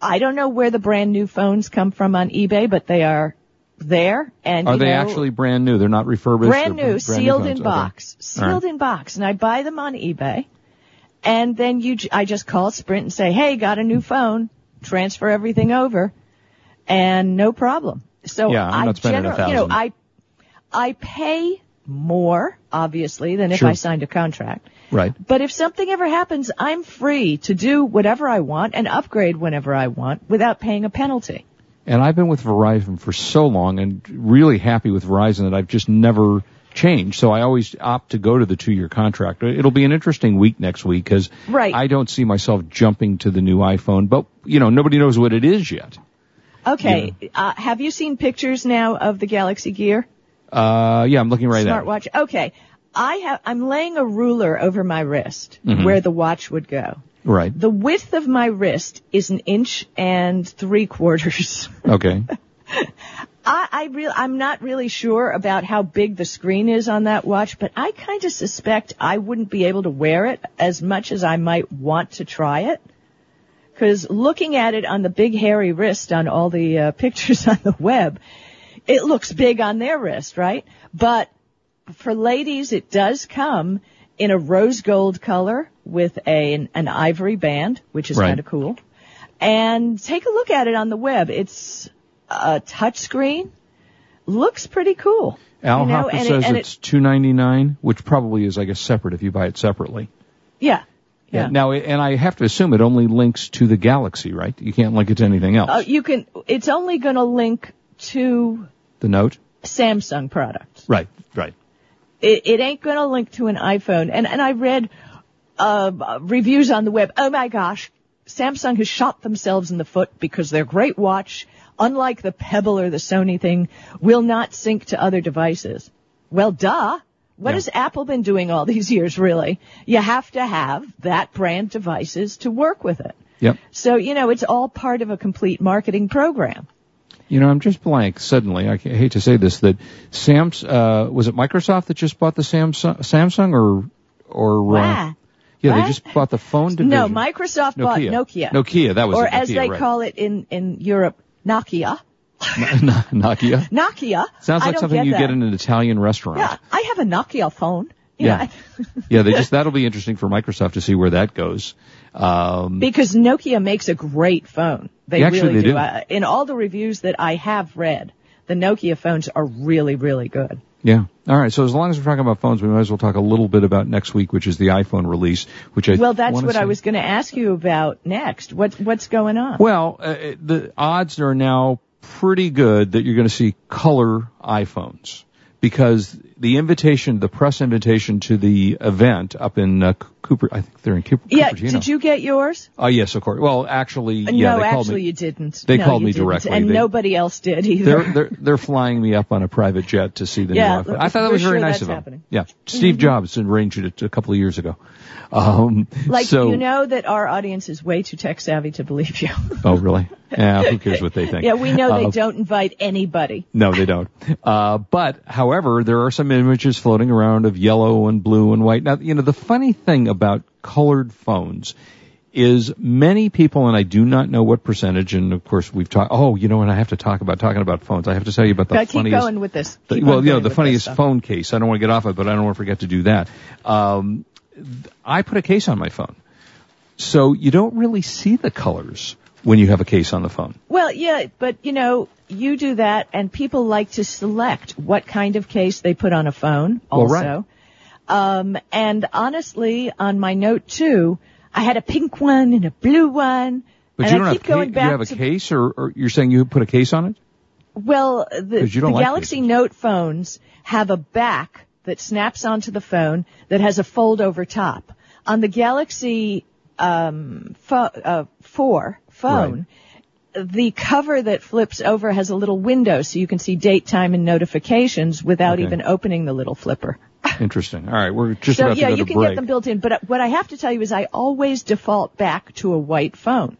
I 0.00 0.18
don't 0.18 0.34
know 0.34 0.48
where 0.48 0.70
the 0.70 0.78
brand 0.78 1.12
new 1.12 1.26
phones 1.26 1.68
come 1.68 1.90
from 1.90 2.14
on 2.14 2.30
eBay, 2.30 2.68
but 2.68 2.86
they 2.86 3.02
are 3.02 3.34
there. 3.78 4.32
And 4.44 4.68
are 4.68 4.76
they 4.76 4.86
know, 4.86 4.92
actually 4.92 5.30
brand 5.30 5.64
new 5.64 5.78
they're 5.78 5.88
not 5.88 6.06
refurbished 6.06 6.50
brand 6.50 6.76
new, 6.76 6.82
brand 6.82 7.02
sealed 7.02 7.42
phones? 7.42 7.58
in 7.58 7.64
box, 7.64 8.16
right. 8.16 8.48
sealed 8.48 8.64
in 8.64 8.78
box, 8.78 9.16
and 9.16 9.24
I 9.24 9.32
buy 9.32 9.62
them 9.62 9.78
on 9.78 9.94
eBay. 9.94 10.46
And 11.22 11.56
then 11.56 11.80
you, 11.80 11.96
I 12.12 12.26
just 12.26 12.46
call 12.46 12.70
Sprint 12.70 13.04
and 13.04 13.12
say, 13.12 13.32
"Hey, 13.32 13.56
got 13.56 13.78
a 13.78 13.82
new 13.82 14.02
phone. 14.02 14.50
Transfer 14.82 15.28
everything 15.28 15.72
over, 15.72 16.12
and 16.86 17.36
no 17.36 17.52
problem." 17.52 18.02
So 18.26 18.52
Yeah, 18.52 18.66
I'm 18.66 18.82
I 18.82 18.84
not 18.84 18.96
spending 18.98 19.24
a 19.24 19.34
gener- 19.34 19.48
You 19.48 19.54
know, 19.54 19.68
thousand. 19.68 19.72
I 19.72 19.92
I 20.74 20.92
pay 20.92 21.60
more 21.86 22.58
obviously 22.72 23.36
than 23.36 23.52
if 23.52 23.58
Sure. 23.60 23.68
I 23.68 23.74
signed 23.74 24.02
a 24.02 24.06
contract. 24.06 24.68
right 24.90 25.12
But 25.26 25.40
if 25.42 25.52
something 25.52 25.88
ever 25.88 26.06
happens, 26.08 26.50
I'm 26.58 26.82
free 26.82 27.36
to 27.48 27.54
do 27.54 27.84
whatever 27.84 28.26
I 28.28 28.40
want 28.40 28.74
and 28.74 28.88
upgrade 28.88 29.36
whenever 29.36 29.74
I 29.74 29.88
want 29.88 30.22
without 30.28 30.60
paying 30.60 30.84
a 30.84 30.90
penalty. 30.90 31.44
and 31.86 32.00
i've 32.04 32.16
been 32.16 32.28
with 32.28 32.42
verizon 32.42 32.98
for 32.98 33.12
so 33.12 33.46
long 33.46 33.78
and 33.78 34.00
really 34.34 34.56
happy 34.66 34.90
with 34.90 35.04
verizon 35.08 35.42
that 35.48 35.54
i've 35.58 35.66
just 35.72 35.86
never 36.04 36.28
changed 36.82 37.18
so 37.22 37.30
i 37.30 37.40
always 37.48 37.66
opt 37.88 38.12
to 38.14 38.18
go 38.28 38.36
to 38.42 38.46
the 38.52 38.56
two 38.62 38.72
year 38.76 38.88
contract 38.94 39.42
it'll 39.42 39.70
be 39.80 39.84
an 39.88 39.92
interesting 39.96 40.38
week 40.44 40.58
next 40.68 40.86
week 40.92 41.04
because 41.04 41.28
Right. 41.58 41.74
i 41.82 41.86
don't 41.94 42.08
see 42.14 42.24
myself 42.30 42.62
jumping 42.80 43.18
to 43.24 43.30
the 43.36 43.42
new 43.50 43.58
iphone 43.74 44.08
but 44.14 44.24
you 44.54 44.60
know 44.64 44.70
nobody 44.80 44.98
knows 45.04 45.18
what 45.26 45.34
it 45.40 45.44
is 45.44 45.70
yet 45.80 45.98
Okay, 46.66 47.14
uh, 47.34 47.52
have 47.68 47.82
you 47.82 47.90
seen 47.90 48.16
pictures 48.16 48.64
now 48.64 48.96
of 48.96 49.18
the 49.18 49.26
Galaxy 49.26 49.70
Gear? 49.72 50.06
Uh 50.54 51.04
yeah 51.08 51.20
i'm 51.20 51.28
looking 51.30 51.48
right 51.48 51.66
at 51.66 51.70
it 51.82 51.84
smartwatch. 51.84 52.06
Okay. 52.14 52.52
I 52.96 53.16
have, 53.16 53.40
I'm 53.44 53.66
laying 53.66 53.96
a 53.96 54.04
ruler 54.06 54.56
over 54.60 54.84
my 54.84 55.00
wrist 55.00 55.58
Mm-hmm. 55.66 55.82
where 55.84 56.00
the 56.00 56.12
watch 56.12 56.48
would 56.52 56.68
go. 56.68 57.02
right 57.24 57.52
The 57.66 57.68
width 57.70 58.12
of 58.14 58.28
my 58.28 58.46
wrist 58.46 59.02
is 59.10 59.30
an 59.30 59.40
inch 59.40 59.86
and 59.96 60.48
three 60.48 60.86
quarters. 60.86 61.68
okay 61.84 62.22
I, 63.46 63.68
I 63.72 63.84
real, 63.92 64.12
I'm 64.14 64.38
not 64.38 64.62
really 64.62 64.88
sure 64.88 65.30
about 65.30 65.64
how 65.64 65.82
big 65.82 66.16
the 66.16 66.24
screen 66.24 66.68
is 66.70 66.88
on 66.88 67.04
that 67.04 67.24
watch, 67.26 67.58
but 67.58 67.72
I 67.76 67.90
kind 67.92 68.24
of 68.24 68.32
suspect 68.32 68.94
I 68.98 69.18
wouldn't 69.18 69.50
be 69.50 69.64
able 69.64 69.82
to 69.82 69.90
wear 69.90 70.24
it 70.26 70.40
as 70.58 70.80
much 70.80 71.12
as 71.12 71.24
I 71.24 71.36
might 71.36 71.70
want 71.70 72.12
to 72.12 72.24
try 72.24 72.60
it. 72.72 72.80
Cause 73.78 74.08
looking 74.08 74.54
at 74.56 74.72
it 74.74 74.86
on 74.86 75.02
the 75.02 75.10
big 75.10 75.34
hairy 75.34 75.72
wrist 75.72 76.12
on 76.12 76.28
all 76.28 76.48
the 76.48 76.78
uh, 76.78 76.90
pictures 76.92 77.46
on 77.52 77.58
the 77.62 77.74
web, 77.78 78.18
it 78.86 79.02
looks 79.04 79.32
big 79.32 79.60
on 79.60 79.78
their 79.78 79.98
wrist, 79.98 80.36
right? 80.36 80.64
But 80.92 81.30
for 81.94 82.14
ladies, 82.14 82.72
it 82.72 82.90
does 82.90 83.26
come 83.26 83.80
in 84.18 84.30
a 84.30 84.38
rose 84.38 84.82
gold 84.82 85.20
color 85.20 85.70
with 85.84 86.18
a, 86.26 86.54
an, 86.54 86.68
an 86.74 86.88
ivory 86.88 87.36
band, 87.36 87.80
which 87.92 88.10
is 88.10 88.16
Right. 88.16 88.28
kind 88.28 88.40
of 88.40 88.46
cool. 88.46 88.76
And 89.40 90.00
take 90.02 90.24
a 90.26 90.30
look 90.30 90.50
at 90.50 90.68
it 90.68 90.74
on 90.74 90.88
the 90.88 90.96
web. 90.96 91.28
It's 91.30 91.90
a 92.30 92.60
touch 92.60 92.98
screen. 92.98 93.52
Looks 94.26 94.66
pretty 94.66 94.94
cool. 94.94 95.38
Al 95.62 95.80
You 95.80 95.86
know, 95.86 95.94
Hopper 95.94 96.10
and 96.10 96.20
it- 96.20 96.28
says 96.28 96.44
and 96.44 96.56
it's 96.56 96.76
two 96.76 97.00
ninety 97.00 97.32
nine, 97.32 97.76
which 97.80 98.04
probably 98.04 98.44
is, 98.44 98.56
I 98.58 98.64
guess, 98.64 98.80
separate 98.80 99.14
if 99.14 99.22
you 99.22 99.30
buy 99.32 99.46
it 99.46 99.58
separately. 99.58 100.08
Yeah. 100.60 100.82
Yeah. 101.30 101.48
Now, 101.48 101.72
and 101.72 102.00
I 102.00 102.14
have 102.14 102.36
to 102.36 102.44
assume 102.44 102.72
it 102.74 102.80
only 102.80 103.08
links 103.08 103.48
to 103.50 103.66
the 103.66 103.76
Galaxy, 103.76 104.32
right? 104.32 104.54
You 104.60 104.72
can't 104.72 104.94
link 104.94 105.10
it 105.10 105.16
to 105.18 105.24
anything 105.24 105.56
else. 105.56 105.68
Uh, 105.70 105.82
you 105.84 106.02
can, 106.04 106.26
it's 106.46 106.68
only 106.68 106.98
going 106.98 107.16
to 107.16 107.24
link 107.24 107.72
to 107.98 108.68
the 109.04 109.08
Note, 109.10 109.36
Samsung 109.62 110.30
products. 110.30 110.88
right? 110.88 111.08
Right. 111.34 111.52
It, 112.22 112.46
it 112.46 112.60
ain't 112.60 112.80
going 112.80 112.96
to 112.96 113.06
link 113.06 113.30
to 113.32 113.48
an 113.48 113.56
iPhone. 113.56 114.08
And, 114.10 114.26
and 114.26 114.40
I 114.40 114.52
read, 114.52 114.88
uh, 115.58 116.18
reviews 116.22 116.70
on 116.70 116.84
the 116.86 116.90
web. 116.90 117.12
Oh 117.18 117.28
my 117.30 117.48
gosh. 117.48 117.90
Samsung 118.26 118.78
has 118.78 118.88
shot 118.88 119.20
themselves 119.20 119.70
in 119.70 119.76
the 119.76 119.84
foot 119.84 120.18
because 120.18 120.48
their 120.48 120.64
great 120.64 120.96
watch, 120.96 121.46
unlike 121.78 122.22
the 122.22 122.32
Pebble 122.32 122.78
or 122.80 122.88
the 122.88 122.96
Sony 122.96 123.38
thing, 123.38 123.68
will 124.00 124.22
not 124.22 124.54
sync 124.54 124.86
to 124.86 125.02
other 125.02 125.20
devices. 125.20 125.90
Well, 126.30 126.50
duh. 126.50 126.98
What 127.36 127.50
Yeah. 127.50 127.54
has 127.56 127.68
Apple 127.74 128.04
been 128.06 128.22
doing 128.22 128.50
all 128.50 128.64
these 128.64 128.90
years, 128.90 129.18
really? 129.18 129.60
You 129.84 129.98
have 129.98 130.30
to 130.30 130.46
have 130.46 130.86
that 131.00 131.32
brand 131.34 131.70
devices 131.70 132.38
to 132.38 132.50
work 132.50 132.84
with 132.84 133.00
it. 133.00 133.14
Yep. 133.40 133.58
So, 133.72 133.96
you 133.96 134.14
know, 134.14 134.30
it's 134.30 134.44
all 134.44 134.68
part 134.68 135.02
of 135.02 135.10
a 135.10 135.16
complete 135.18 135.60
marketing 135.60 136.08
program. 136.08 136.68
You 137.34 137.40
know, 137.40 137.48
I'm 137.48 137.58
just 137.58 137.82
blank 137.82 138.20
suddenly. 138.20 138.68
I 138.68 138.76
hate 138.76 139.12
to 139.12 139.20
say 139.20 139.36
this 139.38 139.58
that 139.58 139.76
Sam's 140.12 140.62
uh, 140.62 141.08
was 141.10 141.26
it 141.26 141.34
Microsoft 141.34 141.86
that 141.86 141.94
just 141.94 142.16
bought 142.20 142.36
the 142.36 142.42
Samsung, 142.42 142.98
Samsung 142.98 143.54
or 143.54 143.90
or 144.28 144.60
uh, 144.60 144.80
Wow. 144.80 145.16
yeah, 145.58 145.80
they 145.80 145.88
just 145.88 146.04
bought 146.14 146.30
the 146.30 146.38
phone 146.38 146.76
division. 146.76 146.90
No, 146.90 147.08
Microsoft 147.08 147.76
bought 147.76 147.98
Nokia. 147.98 148.52
Nokia, 148.52 148.94
that 148.94 149.08
was 149.08 149.18
or 149.18 149.26
it, 149.26 149.34
as 149.34 149.48
they 149.48 149.68
right. 149.68 149.80
call 149.80 150.02
it 150.02 150.14
in, 150.14 150.46
in 150.48 150.78
Europe, 150.78 151.20
Nokia. 151.44 151.98
Nokia. 152.40 153.68
Nokia. 153.68 154.26
Sounds 154.40 154.64
like 154.64 154.78
something 154.78 154.98
get 154.98 155.06
you 155.06 155.12
that. 155.14 155.18
get 155.18 155.30
in 155.30 155.42
an 155.42 155.54
Italian 155.54 155.98
restaurant. 155.98 156.38
Yeah, 156.38 156.56
I 156.70 156.82
have 156.90 157.00
a 157.00 157.10
Nokia 157.10 157.52
phone. 157.52 157.92
Yeah. 158.24 158.48
yeah, 159.10 159.22
they 159.22 159.32
just 159.32 159.50
that'll 159.52 159.72
be 159.72 159.86
interesting 159.86 160.16
for 160.16 160.28
Microsoft 160.28 160.72
to 160.72 160.80
see 160.80 160.94
where 160.94 161.10
that 161.10 161.34
goes. 161.34 161.74
Um, 162.14 162.78
because 162.78 163.14
Nokia 163.14 163.62
makes 163.62 163.88
a 163.88 163.94
great 163.94 164.46
phone. 164.46 164.88
They 165.08 165.20
Yeah, 165.20 165.26
actually 165.26 165.42
really 165.42 165.54
they 165.56 165.62
do. 165.62 165.72
do. 165.72 165.76
Uh, 165.78 166.00
in 166.08 166.24
all 166.24 166.44
the 166.44 166.54
reviews 166.54 167.00
that 167.00 167.16
I 167.18 167.34
have 167.36 167.76
read, 167.76 168.12
the 168.46 168.54
Nokia 168.54 168.96
phones 168.96 169.28
are 169.28 169.44
really, 169.44 169.96
really 169.96 170.28
good. 170.28 170.60
yeah. 170.82 171.04
All 171.26 171.38
right. 171.38 171.50
So 171.52 171.64
as 171.64 171.74
long 171.74 171.88
as 171.90 171.98
we're 171.98 172.04
talking 172.04 172.20
about 172.20 172.40
phones, 172.40 172.60
we 172.60 172.68
might 172.68 172.80
as 172.80 172.90
well 172.90 172.98
talk 172.98 173.14
a 173.16 173.20
little 173.20 173.48
bit 173.48 173.64
about 173.64 173.88
next 173.88 174.12
week, 174.12 174.32
which 174.32 174.46
is 174.46 174.58
the 174.58 174.68
iPhone 174.68 175.08
release, 175.08 175.46
which 175.72 175.88
I 175.88 175.94
Well, 175.96 176.12
that's 176.12 176.42
what 176.42 176.56
I 176.56 176.66
was 176.66 176.82
going 176.82 176.94
to 176.94 177.00
ask 177.04 177.34
you 177.34 177.52
about 177.52 178.04
next. 178.04 178.52
What 178.52 178.74
what's 178.78 179.08
going 179.08 179.38
on? 179.38 179.56
Well, 179.58 179.96
uh, 179.98 180.14
the 180.42 180.72
odds 180.76 181.18
are 181.20 181.34
now 181.34 181.80
pretty 182.20 182.50
good 182.50 182.92
that 182.92 183.02
you're 183.04 183.14
going 183.14 183.26
to 183.26 183.34
see 183.34 183.54
color 183.68 184.28
iPhones 184.42 185.24
because 185.62 186.14
the 186.36 186.56
invitation, 186.56 187.20
the 187.20 187.28
press 187.28 187.60
invitation 187.60 188.20
to 188.20 188.36
the 188.36 188.76
event 188.80 189.36
up 189.38 189.56
in 189.58 189.82
uh, 189.82 189.92
Cooper. 190.22 190.48
I 190.50 190.62
think 190.62 190.82
they're 190.82 190.96
in 190.96 191.02
Cooper. 191.02 191.24
Yeah, 191.28 191.50
Cupertino. 191.50 191.70
did 191.72 191.86
you 191.86 191.98
get 191.98 192.20
yours? 192.22 192.68
Oh 192.78 192.86
yes, 192.88 193.14
of 193.14 193.22
course. 193.22 193.40
Well, 193.40 193.66
actually, 193.66 194.26
Uh, 194.26 194.30
yeah, 194.32 194.52
no, 194.52 194.58
they 194.58 194.64
actually 194.64 194.94
me. 194.96 195.02
you 195.02 195.12
didn't. 195.12 195.64
they 195.66 195.76
No, 195.76 195.84
called 195.84 196.02
me 196.02 196.12
didn't. 196.12 196.26
directly. 196.26 196.50
and 196.52 196.68
They- 196.68 196.74
nobody 196.74 197.14
else 197.14 197.40
did 197.40 197.66
either. 197.66 197.84
They're 197.84 198.12
they're 198.12 198.30
they're 198.40 198.58
flying 198.58 199.00
me 199.00 199.14
up 199.14 199.32
on 199.32 199.42
a 199.42 199.48
private 199.48 199.86
jet 199.86 200.16
to 200.16 200.26
see 200.26 200.44
the 200.44 200.54
Yeah, 200.54 200.76
new 200.78 200.82
iPhone. 200.84 200.96
I 200.98 201.08
thought 201.08 201.22
that 201.22 201.32
was 201.32 201.42
very 201.42 201.58
sure 201.60 201.68
nice 201.68 201.82
of 201.82 201.88
them. 201.88 201.96
happening. 201.96 202.20
Mm-hmm. 202.20 202.34
Yeah, 202.34 202.44
Steve 202.66 202.98
Jobs 202.98 203.36
arranged 203.38 203.78
it 203.78 204.02
a 204.02 204.08
couple 204.08 204.32
of 204.32 204.38
years 204.38 204.58
ago. 204.58 204.76
Um, 205.32 205.88
like 206.06 206.26
so, 206.26 206.50
you 206.50 206.56
know 206.56 206.86
that 206.86 207.06
our 207.06 207.26
audience 207.26 207.68
is 207.68 207.82
way 207.82 208.02
too 208.02 208.16
tech 208.16 208.40
savvy 208.40 208.70
to 208.72 208.84
believe 208.84 209.20
you. 209.22 209.28
Oh 209.64 209.74
really? 209.76 210.08
Yeah. 210.30 210.62
Who 210.64 210.78
cares 210.78 211.00
what 211.00 211.14
they 211.14 211.26
think? 211.26 211.44
yeah, 211.48 211.54
we 211.54 211.72
know 211.72 211.96
they 211.96 212.06
Uh, 212.06 212.10
don't 212.10 212.36
invite 212.36 212.74
anybody. 212.80 213.46
No, 213.54 213.72
they 213.72 213.86
don't. 213.86 214.08
Uh, 214.42 214.78
but, 214.78 215.22
however, 215.26 215.84
there 215.84 216.02
are 216.04 216.10
some 216.10 216.23
images 216.30 216.78
floating 216.78 217.10
around 217.10 217.46
of 217.46 217.56
yellow 217.56 218.08
and 218.08 218.22
blue 218.22 218.52
and 218.52 218.64
white. 218.64 218.82
Now, 218.82 218.96
you 218.96 219.14
know, 219.14 219.22
the 219.22 219.32
funny 219.32 219.72
thing 219.72 220.08
about 220.08 220.42
colored 220.62 221.12
phones 221.12 221.74
is 222.32 222.72
many 222.76 223.30
people, 223.30 223.68
and 223.68 223.76
I 223.76 223.84
do 223.84 224.04
not 224.04 224.28
know 224.28 224.42
what 224.42 224.64
percentage, 224.64 225.14
and 225.14 225.32
of 225.32 225.44
course 225.44 225.72
we've 225.72 225.88
talked, 225.88 226.10
oh, 226.12 226.34
you 226.34 226.48
know, 226.48 226.62
and 226.62 226.70
I 226.70 226.74
have 226.74 226.88
to 226.88 226.96
talk 226.96 227.20
about, 227.20 227.38
talking 227.38 227.62
about 227.62 227.84
phones, 227.84 228.08
I 228.08 228.14
have 228.14 228.24
to 228.24 228.32
tell 228.32 228.44
you 228.44 228.50
about 228.52 228.68
the 228.68 228.74
Gotta 228.74 228.86
keep 228.86 229.10
going 229.10 229.38
with 229.38 229.52
this. 229.52 229.78
the- 229.88 230.02
well, 230.02 230.24
you 230.24 230.32
know, 230.32 230.40
the 230.40 230.50
funniest 230.50 230.92
phone 230.94 231.20
case. 231.20 231.54
I 231.54 231.58
don't 231.60 231.68
want 231.68 231.76
to 231.80 231.86
get 231.86 231.90
off 231.90 232.06
it, 232.06 232.16
but 232.16 232.26
I 232.26 232.34
don't 232.34 232.44
want 232.44 232.56
to 232.56 232.58
forget 232.58 232.80
to 232.80 232.88
do 232.88 233.02
that. 233.04 233.28
Um, 233.64 234.24
I 235.04 235.22
put 235.22 235.38
a 235.38 235.42
case 235.42 235.68
on 235.68 235.78
my 235.78 235.90
phone. 235.90 236.16
So 236.96 237.32
you 237.32 237.50
don't 237.50 237.74
really 237.76 238.02
see 238.02 238.36
the 238.36 238.50
colors 238.50 239.16
when 239.42 239.58
you 239.58 239.68
have 239.68 239.80
a 239.80 239.84
case 239.84 240.12
on 240.12 240.22
the 240.22 240.28
phone. 240.28 240.54
Well, 240.68 240.90
yeah, 240.92 241.26
but 241.38 241.56
you 241.62 241.72
know, 241.72 242.08
you 242.28 242.56
do 242.56 242.74
that, 242.76 243.08
and 243.12 243.30
people 243.30 243.66
like 243.66 243.90
to 243.92 244.04
select 244.04 244.72
what 244.72 245.06
kind 245.06 245.36
of 245.36 245.48
case 245.48 245.80
they 245.80 245.94
put 245.94 246.12
on 246.12 246.26
a 246.26 246.32
phone. 246.32 246.80
Well, 246.90 247.02
Also, 247.02 247.14
right. 247.14 247.44
um, 248.08 248.56
and 248.72 249.06
honestly, 249.12 249.92
on 249.98 250.18
my 250.18 250.34
Note 250.34 250.66
two, 250.66 251.18
I 251.54 251.62
had 251.62 251.76
a 251.76 251.82
pink 251.82 252.20
one 252.20 252.52
and 252.52 252.64
a 252.64 252.70
blue 252.70 253.08
one. 253.08 253.62
But 253.96 254.06
and 254.06 254.12
you 254.12 254.18
don't 254.18 254.26
I 254.26 254.32
have, 254.32 254.38
keep 254.42 254.46
going 254.48 254.68
ca- 254.70 254.74
back 254.74 254.84
you 254.86 254.90
have 254.90 255.00
a 255.02 255.06
to 255.06 255.16
case, 255.16 255.52
or, 255.52 255.70
or 255.70 255.92
you're 255.94 256.08
saying 256.08 256.30
you 256.32 256.44
put 256.44 256.62
a 256.62 256.66
case 256.66 256.92
on 256.92 257.06
it? 257.06 257.16
Well, 257.74 258.26
the, 258.30 258.60
'Cause 258.60 258.74
you 258.74 258.80
don't 258.80 258.90
the 258.92 258.96
like 258.96 259.04
Galaxy 259.06 259.36
cases. 259.36 259.48
Note 259.48 259.74
phones 259.74 260.40
have 260.64 260.90
a 260.90 260.96
back 260.96 261.66
that 261.84 262.00
snaps 262.00 262.44
onto 262.44 262.70
the 262.70 262.80
phone 262.80 263.24
that 263.48 263.60
has 263.60 263.78
a 263.78 263.84
fold 263.84 264.20
over 264.20 264.44
top. 264.44 264.92
On 265.26 265.40
the 265.40 265.48
Galaxy 265.48 266.44
um, 266.78 267.54
pho- 267.60 267.76
uh, 268.04 268.24
4 268.42 268.98
phone, 269.10 269.66
the 270.36 270.70
cover 270.72 271.20
that 271.22 271.42
flips 271.42 271.80
over 271.80 272.10
has 272.12 272.30
a 272.30 272.36
little 272.36 272.58
window 272.58 273.02
so 273.02 273.18
you 273.18 273.26
can 273.26 273.38
see 273.38 273.56
date, 273.56 273.86
time, 273.86 274.14
and 274.14 274.24
notifications 274.24 275.22
without 275.22 275.54
Okay. 275.54 275.64
even 275.64 275.82
opening 275.82 276.24
the 276.24 276.32
little 276.32 276.54
flipper. 276.54 276.98
Interesting. 277.40 277.88
All 277.88 277.94
right, 277.94 278.10
we're 278.14 278.34
just 278.34 278.58
So 278.58 278.66
about 278.66 278.76
yeah, 278.76 278.88
to 278.88 278.92
go 278.92 278.96
you 278.98 279.04
to 279.04 279.10
can 279.12 279.18
break. 279.20 279.30
get 279.30 279.36
them 279.36 279.46
built 279.46 279.66
in. 279.66 279.78
But 279.78 279.92
uh, 279.92 279.98
what 280.06 280.20
I 280.20 280.28
have 280.28 280.48
to 280.48 280.56
tell 280.56 280.72
you 280.72 280.80
is 280.82 280.92
I 280.92 281.04
always 281.12 281.62
default 281.62 282.16
back 282.16 282.52
to 282.56 282.74
a 282.74 282.78
white 282.78 283.16
phone. 283.16 283.56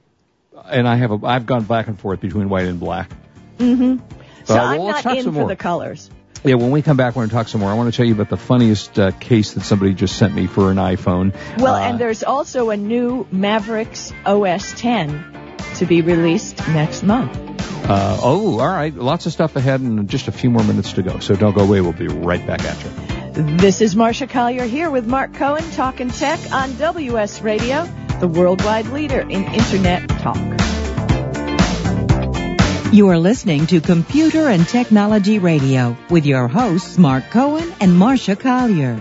and 0.67 0.87
I 0.87 0.97
have 0.97 1.11
a, 1.11 1.27
I've 1.27 1.47
gone 1.47 1.65
back 1.65 1.87
and 1.89 1.99
forth 1.99 2.21
between 2.21 2.49
white 2.49 2.67
and 2.67 2.79
black. 2.79 3.11
Mm-hmm. 3.59 3.99
So 4.45 4.55
well, 4.55 4.67
I'm 4.67 4.87
not 4.87 5.03
talk 5.03 5.17
in 5.17 5.25
some 5.25 5.33
for 5.33 5.41
more. 5.41 5.49
the 5.49 5.57
colors. 5.57 6.11
Yeah, 6.45 6.57
when 6.57 6.71
we 6.73 6.83
come 6.83 6.99
back, 6.99 7.17
we're 7.17 7.21
going 7.21 7.31
to 7.31 7.35
talk 7.37 7.49
some 7.49 7.63
more. 7.63 7.71
I 7.71 7.75
want 7.75 7.91
to 7.91 7.97
tell 7.97 8.05
you 8.05 8.13
about 8.13 8.29
the 8.29 8.37
funniest 8.37 8.99
uh, 8.99 9.13
case 9.13 9.55
that 9.55 9.63
somebody 9.63 9.95
just 9.95 10.17
sent 10.19 10.35
me 10.35 10.47
for 10.47 10.71
an 10.71 10.77
iPhone. 10.77 11.35
Well, 11.59 11.75
Uh, 11.75 11.81
and 11.89 11.99
there's 11.99 12.23
also 12.23 12.69
a 12.69 12.77
new 12.77 13.27
Mavericks 13.33 14.13
OS 14.27 14.75
10 14.79 15.25
to 15.75 15.87
be 15.87 16.03
released 16.03 16.59
next 16.69 17.03
month. 17.03 17.37
uh, 17.89 18.19
oh, 18.23 18.61
all 18.61 18.69
right, 18.69 18.95
lots 18.95 19.27
of 19.27 19.33
stuff 19.33 19.57
ahead, 19.57 19.81
and 19.81 20.09
just 20.09 20.29
a 20.29 20.33
few 20.33 20.51
more 20.51 20.65
minutes 20.65 20.93
to 20.95 21.03
go. 21.03 21.19
So 21.19 21.37
don't 21.37 21.55
go 21.55 21.65
away. 21.65 21.81
We'll 21.81 21.93
be 21.93 22.09
right 22.09 22.45
back 22.47 22.63
at 22.63 22.83
you. 22.85 22.91
This 23.59 23.81
is 23.81 23.95
Marsha 23.95 24.29
Collier 24.29 24.65
here 24.65 24.91
with 24.91 25.07
Mark 25.07 25.35
Cohen 25.35 25.69
talking 25.73 26.09
tech 26.09 26.39
on 26.53 26.77
WS 26.77 27.43
Radio, 27.43 27.85
the 28.21 28.29
worldwide 28.29 28.87
leader 28.87 29.21
in 29.21 29.45
Internet 29.45 30.09
talk. 30.09 30.37
You 32.93 33.09
are 33.09 33.19
listening 33.19 33.67
to 33.67 33.81
Computer 33.81 34.49
and 34.49 34.69
Technology 34.69 35.41
Radio 35.41 35.97
with 36.11 36.25
your 36.27 36.47
hosts 36.47 36.97
Mark 36.97 37.25
Cohen 37.31 37.75
and 37.81 37.91
Marsha 37.91 38.39
Collier. 38.39 39.01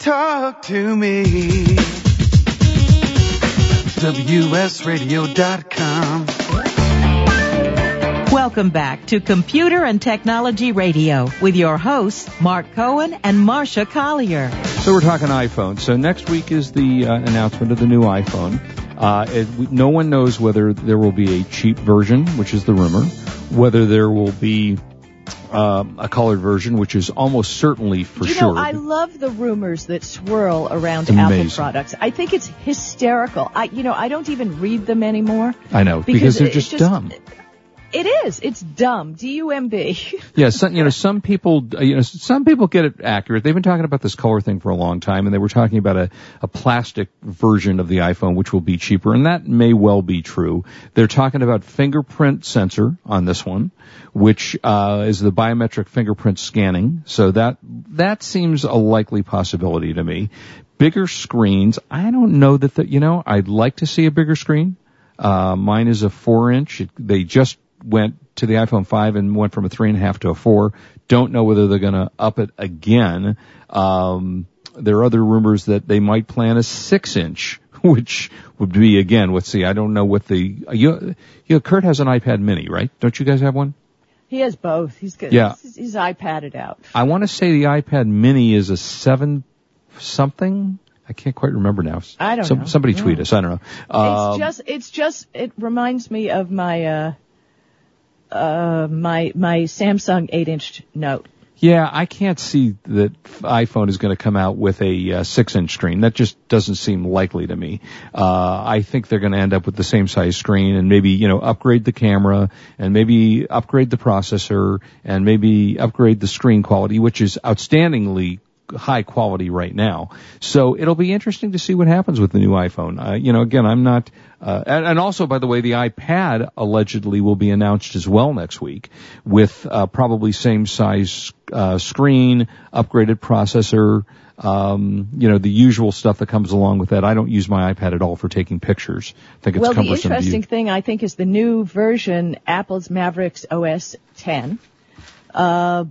Talk 0.00 0.62
to 0.62 0.96
me. 0.96 1.24
WSRadio.com. 4.00 6.26
Welcome 8.32 8.70
back 8.70 9.06
to 9.08 9.20
Computer 9.20 9.84
and 9.84 10.00
Technology 10.00 10.72
Radio 10.72 11.28
with 11.42 11.54
your 11.54 11.76
hosts, 11.76 12.30
Mark 12.40 12.72
Cohen 12.74 13.12
and 13.22 13.46
Marsha 13.46 13.86
Collier. 13.86 14.50
So 14.80 14.94
we're 14.94 15.02
talking 15.02 15.28
iPhone. 15.28 15.78
So 15.78 15.98
next 15.98 16.30
week 16.30 16.50
is 16.50 16.72
the 16.72 17.04
uh, 17.04 17.16
announcement 17.16 17.70
of 17.70 17.78
the 17.78 17.86
new 17.86 18.04
iPhone. 18.04 18.58
Uh, 18.96 19.26
it, 19.28 19.70
no 19.70 19.90
one 19.90 20.08
knows 20.08 20.40
whether 20.40 20.72
there 20.72 20.96
will 20.96 21.12
be 21.12 21.42
a 21.42 21.44
cheap 21.44 21.78
version, 21.78 22.26
which 22.38 22.54
is 22.54 22.64
the 22.64 22.72
rumor, 22.72 23.02
whether 23.50 23.84
there 23.84 24.08
will 24.08 24.32
be 24.32 24.78
um, 25.52 25.96
a 25.98 26.08
colored 26.08 26.40
version, 26.40 26.76
which 26.76 26.94
is 26.94 27.10
almost 27.10 27.56
certainly 27.56 28.04
for 28.04 28.26
you 28.26 28.34
sure. 28.34 28.54
know, 28.54 28.60
I 28.60 28.72
love 28.72 29.18
the 29.18 29.30
rumors 29.30 29.86
that 29.86 30.04
swirl 30.04 30.68
around 30.70 31.10
Apple 31.10 31.50
products. 31.50 31.94
I 32.00 32.10
think 32.10 32.32
it's 32.32 32.46
hysterical. 32.46 33.50
I, 33.54 33.64
you 33.64 33.82
know, 33.82 33.92
I 33.92 34.08
don't 34.08 34.28
even 34.28 34.60
read 34.60 34.86
them 34.86 35.02
anymore. 35.02 35.54
I 35.72 35.82
know 35.82 36.02
because, 36.02 36.38
they're 36.38 36.48
it- 36.48 36.52
just, 36.52 36.76
dumb. 36.76 37.12
It 37.92 38.06
is. 38.26 38.40
It's 38.40 38.60
dumb. 38.60 39.14
D 39.14 39.36
U 39.36 39.50
M 39.50 39.68
B. 39.68 39.98
Yeah, 40.36 40.50
some, 40.50 40.74
you 40.74 40.84
know, 40.84 40.90
some 40.90 41.20
people, 41.20 41.66
uh, 41.74 41.80
you 41.80 41.96
know, 41.96 42.02
some 42.02 42.44
people 42.44 42.66
get 42.68 42.84
it 42.84 43.00
accurate. 43.02 43.42
They've 43.42 43.52
been 43.52 43.64
talking 43.64 43.84
about 43.84 44.00
this 44.00 44.14
color 44.14 44.40
thing 44.40 44.60
for 44.60 44.70
a 44.70 44.76
long 44.76 45.00
time, 45.00 45.26
and 45.26 45.34
they 45.34 45.38
were 45.38 45.48
talking 45.48 45.78
about 45.78 45.96
a, 45.96 46.10
a 46.40 46.48
plastic 46.48 47.08
version 47.20 47.80
of 47.80 47.88
the 47.88 47.98
iPhone, 47.98 48.36
which 48.36 48.52
will 48.52 48.60
be 48.60 48.76
cheaper, 48.76 49.12
and 49.12 49.26
that 49.26 49.46
may 49.46 49.72
well 49.72 50.02
be 50.02 50.22
true. 50.22 50.64
They're 50.94 51.08
talking 51.08 51.42
about 51.42 51.64
fingerprint 51.64 52.44
sensor 52.44 52.96
on 53.04 53.24
this 53.24 53.44
one, 53.44 53.72
which 54.12 54.56
uh, 54.62 55.04
is 55.06 55.18
the 55.20 55.32
biometric 55.32 55.88
fingerprint 55.88 56.38
scanning. 56.38 57.02
So 57.06 57.32
that 57.32 57.58
that 57.62 58.22
seems 58.22 58.64
a 58.64 58.72
likely 58.72 59.22
possibility 59.22 59.92
to 59.94 60.04
me. 60.04 60.30
Bigger 60.78 61.06
screens. 61.06 61.78
I 61.90 62.10
don't 62.10 62.38
know 62.38 62.56
that 62.56 62.74
the, 62.74 62.88
you 62.88 63.00
know, 63.00 63.22
I'd 63.26 63.48
like 63.48 63.76
to 63.76 63.86
see 63.86 64.06
a 64.06 64.10
bigger 64.10 64.36
screen. 64.36 64.76
Uh, 65.18 65.54
mine 65.56 65.88
is 65.88 66.02
a 66.02 66.08
four 66.08 66.50
inch. 66.50 66.80
It, 66.80 66.90
they 66.98 67.24
just 67.24 67.58
went 67.84 68.14
to 68.36 68.46
the 68.46 68.54
iPhone 68.54 68.86
5 68.86 69.16
and 69.16 69.34
went 69.36 69.52
from 69.52 69.64
a 69.64 69.68
three 69.68 69.88
and 69.88 69.96
a 69.98 70.00
half 70.00 70.20
to 70.20 70.30
a 70.30 70.34
four. 70.34 70.72
Don't 71.08 71.32
know 71.32 71.44
whether 71.44 71.66
they're 71.68 71.78
going 71.78 71.94
to 71.94 72.10
up 72.18 72.38
it 72.38 72.50
again. 72.58 73.36
Um, 73.68 74.46
there 74.76 74.96
are 74.98 75.04
other 75.04 75.22
rumors 75.24 75.66
that 75.66 75.86
they 75.88 76.00
might 76.00 76.26
plan 76.26 76.56
a 76.56 76.62
six 76.62 77.16
inch, 77.16 77.60
which 77.82 78.30
would 78.58 78.72
be 78.72 78.98
again, 78.98 79.32
let's 79.32 79.48
see, 79.48 79.64
I 79.64 79.72
don't 79.72 79.92
know 79.92 80.04
what 80.04 80.26
the, 80.26 80.36
you, 80.72 81.14
you 81.46 81.56
know, 81.56 81.60
Kurt 81.60 81.84
has 81.84 82.00
an 82.00 82.06
iPad 82.06 82.40
mini, 82.40 82.68
right? 82.68 82.90
Don't 83.00 83.18
you 83.18 83.26
guys 83.26 83.40
have 83.40 83.54
one? 83.54 83.74
He 84.28 84.40
has 84.40 84.54
both. 84.54 84.96
He's 84.96 85.16
good. 85.16 85.32
Yeah. 85.32 85.54
He's, 85.60 85.74
he's 85.74 85.94
iPadded 85.96 86.54
out. 86.54 86.78
I 86.94 87.02
want 87.02 87.24
to 87.24 87.28
say 87.28 87.50
the 87.50 87.64
iPad 87.64 88.06
mini 88.06 88.54
is 88.54 88.70
a 88.70 88.76
seven 88.76 89.42
something. 89.98 90.78
I 91.08 91.12
can't 91.12 91.34
quite 91.34 91.52
remember 91.52 91.82
now. 91.82 92.02
I 92.20 92.36
don't 92.36 92.44
Some- 92.44 92.58
know. 92.60 92.64
Somebody 92.66 92.94
Yeah. 92.94 93.02
tweet 93.02 93.18
us. 93.18 93.32
I 93.32 93.40
don't 93.40 93.50
know. 93.50 93.60
Um, 93.90 94.30
it's 94.30 94.38
just, 94.38 94.62
it's 94.66 94.90
just, 94.90 95.26
it 95.34 95.52
reminds 95.58 96.08
me 96.10 96.30
of 96.30 96.50
my, 96.50 96.84
uh, 96.84 97.12
uh, 98.30 98.88
my, 98.90 99.32
my 99.34 99.60
Samsung 99.60 100.28
8 100.32 100.48
inch 100.48 100.82
Note. 100.94 101.26
Yeah, 101.60 101.86
I 101.92 102.06
can't 102.06 102.40
see 102.40 102.76
that 102.84 103.22
iPhone 103.22 103.90
is 103.90 103.98
going 103.98 104.16
to 104.16 104.22
come 104.22 104.34
out 104.34 104.56
with 104.56 104.80
a 104.80 105.12
uh, 105.12 105.24
six-inch 105.24 105.74
screen. 105.74 106.00
That 106.00 106.14
just 106.14 106.48
doesn't 106.48 106.76
seem 106.76 107.04
likely 107.04 107.46
to 107.46 107.54
me. 107.54 107.82
Uh, 108.14 108.64
I 108.64 108.80
think 108.80 109.08
they're 109.08 109.18
going 109.18 109.34
to 109.34 109.38
end 109.38 109.52
up 109.52 109.66
with 109.66 109.76
the 109.76 109.84
same 109.84 110.08
size 110.08 110.38
screen 110.38 110.74
and 110.74 110.88
maybe 110.88 111.10
you 111.10 111.28
know 111.28 111.38
upgrade 111.38 111.84
the 111.84 111.92
camera 111.92 112.48
and 112.78 112.94
maybe 112.94 113.46
upgrade 113.46 113.90
the 113.90 113.98
processor 113.98 114.80
and 115.04 115.26
maybe 115.26 115.78
upgrade 115.78 116.18
the 116.18 116.26
screen 116.26 116.62
quality, 116.62 116.98
which 116.98 117.20
is 117.20 117.38
outstandingly 117.44 118.40
high 118.72 119.02
quality 119.02 119.50
right 119.50 119.74
now. 119.74 120.10
So 120.40 120.76
it'll 120.76 120.94
be 120.94 121.12
interesting 121.12 121.52
to 121.52 121.58
see 121.58 121.74
what 121.74 121.86
happens 121.86 122.20
with 122.20 122.32
the 122.32 122.38
new 122.38 122.50
iPhone. 122.50 123.04
Uh, 123.04 123.14
you 123.14 123.32
know, 123.32 123.42
again, 123.42 123.66
I'm 123.66 123.82
not, 123.82 124.10
uh, 124.40 124.62
and, 124.66 124.86
and 124.86 124.98
also 124.98 125.26
by 125.26 125.38
the 125.38 125.46
way, 125.46 125.60
the 125.60 125.72
iPad 125.72 126.50
allegedly 126.56 127.20
will 127.20 127.36
be 127.36 127.50
announced 127.50 127.96
as 127.96 128.08
well 128.08 128.32
next 128.34 128.60
week 128.60 128.90
with, 129.24 129.66
uh, 129.70 129.86
probably 129.86 130.32
same 130.32 130.66
size, 130.66 131.32
uh, 131.52 131.78
screen, 131.78 132.48
upgraded 132.72 133.16
processor, 133.16 134.04
um, 134.38 135.10
you 135.18 135.28
know, 135.28 135.38
the 135.38 135.50
usual 135.50 135.92
stuff 135.92 136.18
that 136.18 136.28
comes 136.28 136.52
along 136.52 136.78
with 136.78 136.90
that. 136.90 137.04
I 137.04 137.14
don't 137.14 137.28
use 137.28 137.48
my 137.48 137.72
iPad 137.72 137.94
at 137.94 138.02
all 138.02 138.16
for 138.16 138.28
taking 138.28 138.58
pictures. 138.58 139.14
I 139.40 139.44
think 139.44 139.56
it's 139.56 139.62
well, 139.62 139.72
the 139.72 139.76
cumbersome 139.76 140.10
to 140.10 140.16
interesting 140.16 140.42
thing 140.42 140.70
I 140.70 140.80
think 140.80 141.02
is 141.02 141.14
the 141.14 141.26
new 141.26 141.64
version, 141.64 142.38
Apple's 142.46 142.88
Mavericks 142.88 143.44
OS 143.50 143.96
10, 144.16 144.58
uh, 145.34 145.84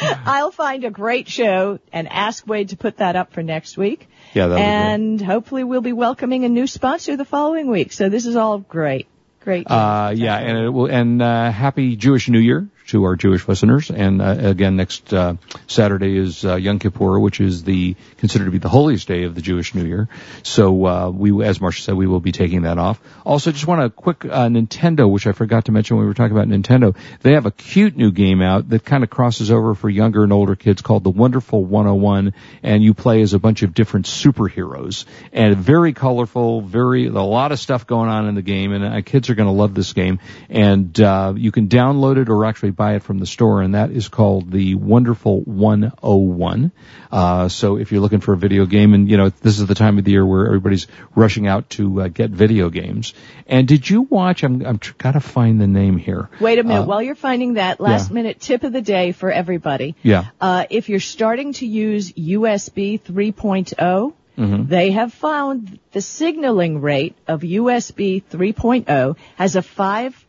I'll 0.00 0.52
find 0.52 0.84
a 0.84 0.90
great 0.90 1.28
show 1.28 1.80
and 1.92 2.08
ask 2.08 2.46
Wade 2.46 2.68
to 2.70 2.76
put 2.76 2.98
that 2.98 3.16
up 3.16 3.32
for 3.32 3.42
next 3.42 3.76
week. 3.76 4.08
Yeah, 4.32 4.46
that'll 4.48 4.56
be 4.56 4.62
great. 4.62 4.70
and 4.70 5.20
hopefully 5.20 5.64
we'll 5.64 5.80
be 5.80 5.92
welcoming 5.92 6.44
a 6.44 6.48
new 6.48 6.66
sponsor 6.66 7.16
the 7.16 7.24
following 7.24 7.68
week. 7.70 7.92
So 7.92 8.08
this 8.08 8.26
is 8.26 8.36
all 8.36 8.58
great. 8.58 9.08
Great. 9.40 9.66
Uh, 9.68 10.12
yeah, 10.14 10.36
and 10.36 10.58
it 10.58 10.68
will, 10.68 10.86
and 10.86 11.20
uh, 11.22 11.50
happy 11.50 11.96
Jewish 11.96 12.28
New 12.28 12.38
Year 12.38 12.68
to 12.88 13.04
our 13.04 13.16
Jewish 13.16 13.46
listeners. 13.46 13.90
And 13.90 14.20
uh, 14.20 14.36
again, 14.38 14.76
next 14.76 15.12
uh, 15.12 15.34
Saturday 15.66 16.16
is 16.16 16.44
uh, 16.44 16.56
Yom 16.56 16.78
Kippur, 16.78 17.20
which 17.20 17.40
is 17.40 17.62
the 17.62 17.96
considered 18.16 18.46
to 18.46 18.50
be 18.50 18.58
the 18.58 18.68
holiest 18.68 19.06
day 19.06 19.24
of 19.24 19.34
the 19.34 19.42
Jewish 19.42 19.74
New 19.74 19.84
Year. 19.84 20.08
So 20.42 20.86
uh, 20.86 21.10
we, 21.10 21.44
as 21.44 21.58
Marsha 21.58 21.82
said, 21.82 21.94
we 21.94 22.06
will 22.06 22.20
be 22.20 22.32
taking 22.32 22.62
that 22.62 22.78
off. 22.78 23.00
Also, 23.24 23.52
just 23.52 23.66
want 23.66 23.82
a 23.82 23.90
quick 23.90 24.24
uh, 24.24 24.48
Nintendo, 24.48 25.10
which 25.10 25.26
I 25.26 25.32
forgot 25.32 25.66
to 25.66 25.72
mention 25.72 25.96
when 25.96 26.04
we 26.04 26.08
were 26.08 26.14
talking 26.14 26.36
about 26.36 26.48
Nintendo. 26.48 26.96
They 27.20 27.32
have 27.32 27.46
a 27.46 27.50
cute 27.50 27.96
new 27.96 28.10
game 28.10 28.40
out 28.40 28.70
that 28.70 28.84
kind 28.84 29.04
of 29.04 29.10
crosses 29.10 29.50
over 29.50 29.74
for 29.74 29.90
younger 29.90 30.24
and 30.24 30.32
older 30.32 30.56
kids 30.56 30.80
called 30.80 31.04
the 31.04 31.10
Wonderful 31.10 31.64
101, 31.64 32.32
and 32.62 32.82
you 32.82 32.94
play 32.94 33.20
as 33.20 33.34
a 33.34 33.38
bunch 33.38 33.62
of 33.62 33.74
different 33.74 34.06
superheroes 34.06 35.04
and 35.32 35.56
very 35.56 35.92
colorful, 35.92 36.62
very 36.62 37.06
a 37.06 37.12
lot 37.12 37.52
of 37.52 37.58
stuff 37.58 37.86
going 37.86 38.08
on 38.08 38.28
in 38.28 38.34
the 38.34 38.42
game, 38.42 38.72
and 38.72 38.84
uh, 38.84 39.02
kids 39.02 39.28
are 39.28 39.34
going 39.34 39.46
to 39.48 39.52
love 39.52 39.74
this 39.74 39.92
game. 39.92 40.20
And 40.48 40.96
you 40.98 41.52
can 41.52 41.68
download 41.68 42.16
it 42.16 42.30
or 42.30 42.46
actually 42.46 42.70
buy 42.78 42.94
it 42.94 43.02
from 43.02 43.18
the 43.18 43.26
store, 43.26 43.60
and 43.60 43.74
that 43.74 43.90
is 43.90 44.08
called 44.08 44.50
the 44.50 44.74
Wonderful 44.76 45.42
101. 45.42 46.72
Uh, 47.12 47.48
so 47.48 47.76
if 47.76 47.92
you're 47.92 48.00
looking 48.00 48.20
for 48.20 48.32
a 48.32 48.36
video 48.38 48.64
game, 48.66 48.94
and 48.94 49.10
you 49.10 49.16
know 49.18 49.28
this 49.28 49.58
is 49.58 49.66
the 49.66 49.74
time 49.74 49.98
of 49.98 50.04
the 50.04 50.12
year 50.12 50.24
where 50.24 50.46
everybody's 50.46 50.86
rushing 51.14 51.46
out 51.46 51.68
to 51.70 52.02
uh, 52.02 52.08
get 52.08 52.30
video 52.30 52.70
games. 52.70 53.12
And 53.46 53.68
did 53.68 53.88
you 53.90 54.02
watch? 54.02 54.42
I'm 54.44 54.64
I'm 54.64 54.78
tr- 54.78 54.94
gotta 54.96 55.20
find 55.20 55.60
the 55.60 55.66
name 55.66 55.98
here. 55.98 56.28
Wait 56.40 56.58
a 56.58 56.62
minute. 56.62 56.82
uh, 56.82 56.86
While 56.86 57.02
you're 57.02 57.14
finding 57.14 57.54
that 57.54 57.80
last 57.80 58.08
yeah. 58.10 58.14
minute 58.14 58.40
tip 58.40 58.62
of 58.64 58.72
the 58.72 58.82
day 58.82 59.12
for 59.12 59.30
everybody. 59.30 59.94
Yeah. 60.02 60.26
Uh, 60.40 60.64
if 60.70 60.88
you're 60.88 61.00
starting 61.00 61.52
to 61.54 61.66
use 61.66 62.12
USB 62.12 62.98
3.0, 63.00 64.12
Mhm. 64.38 64.68
they 64.68 64.92
have 64.92 65.12
found 65.12 65.78
the 65.92 66.00
signaling 66.00 66.80
rate 66.80 67.16
of 67.26 67.40
USB 67.42 68.22
3.0 68.30 69.16
has 69.34 69.56
a 69.56 69.62
5 69.62 70.24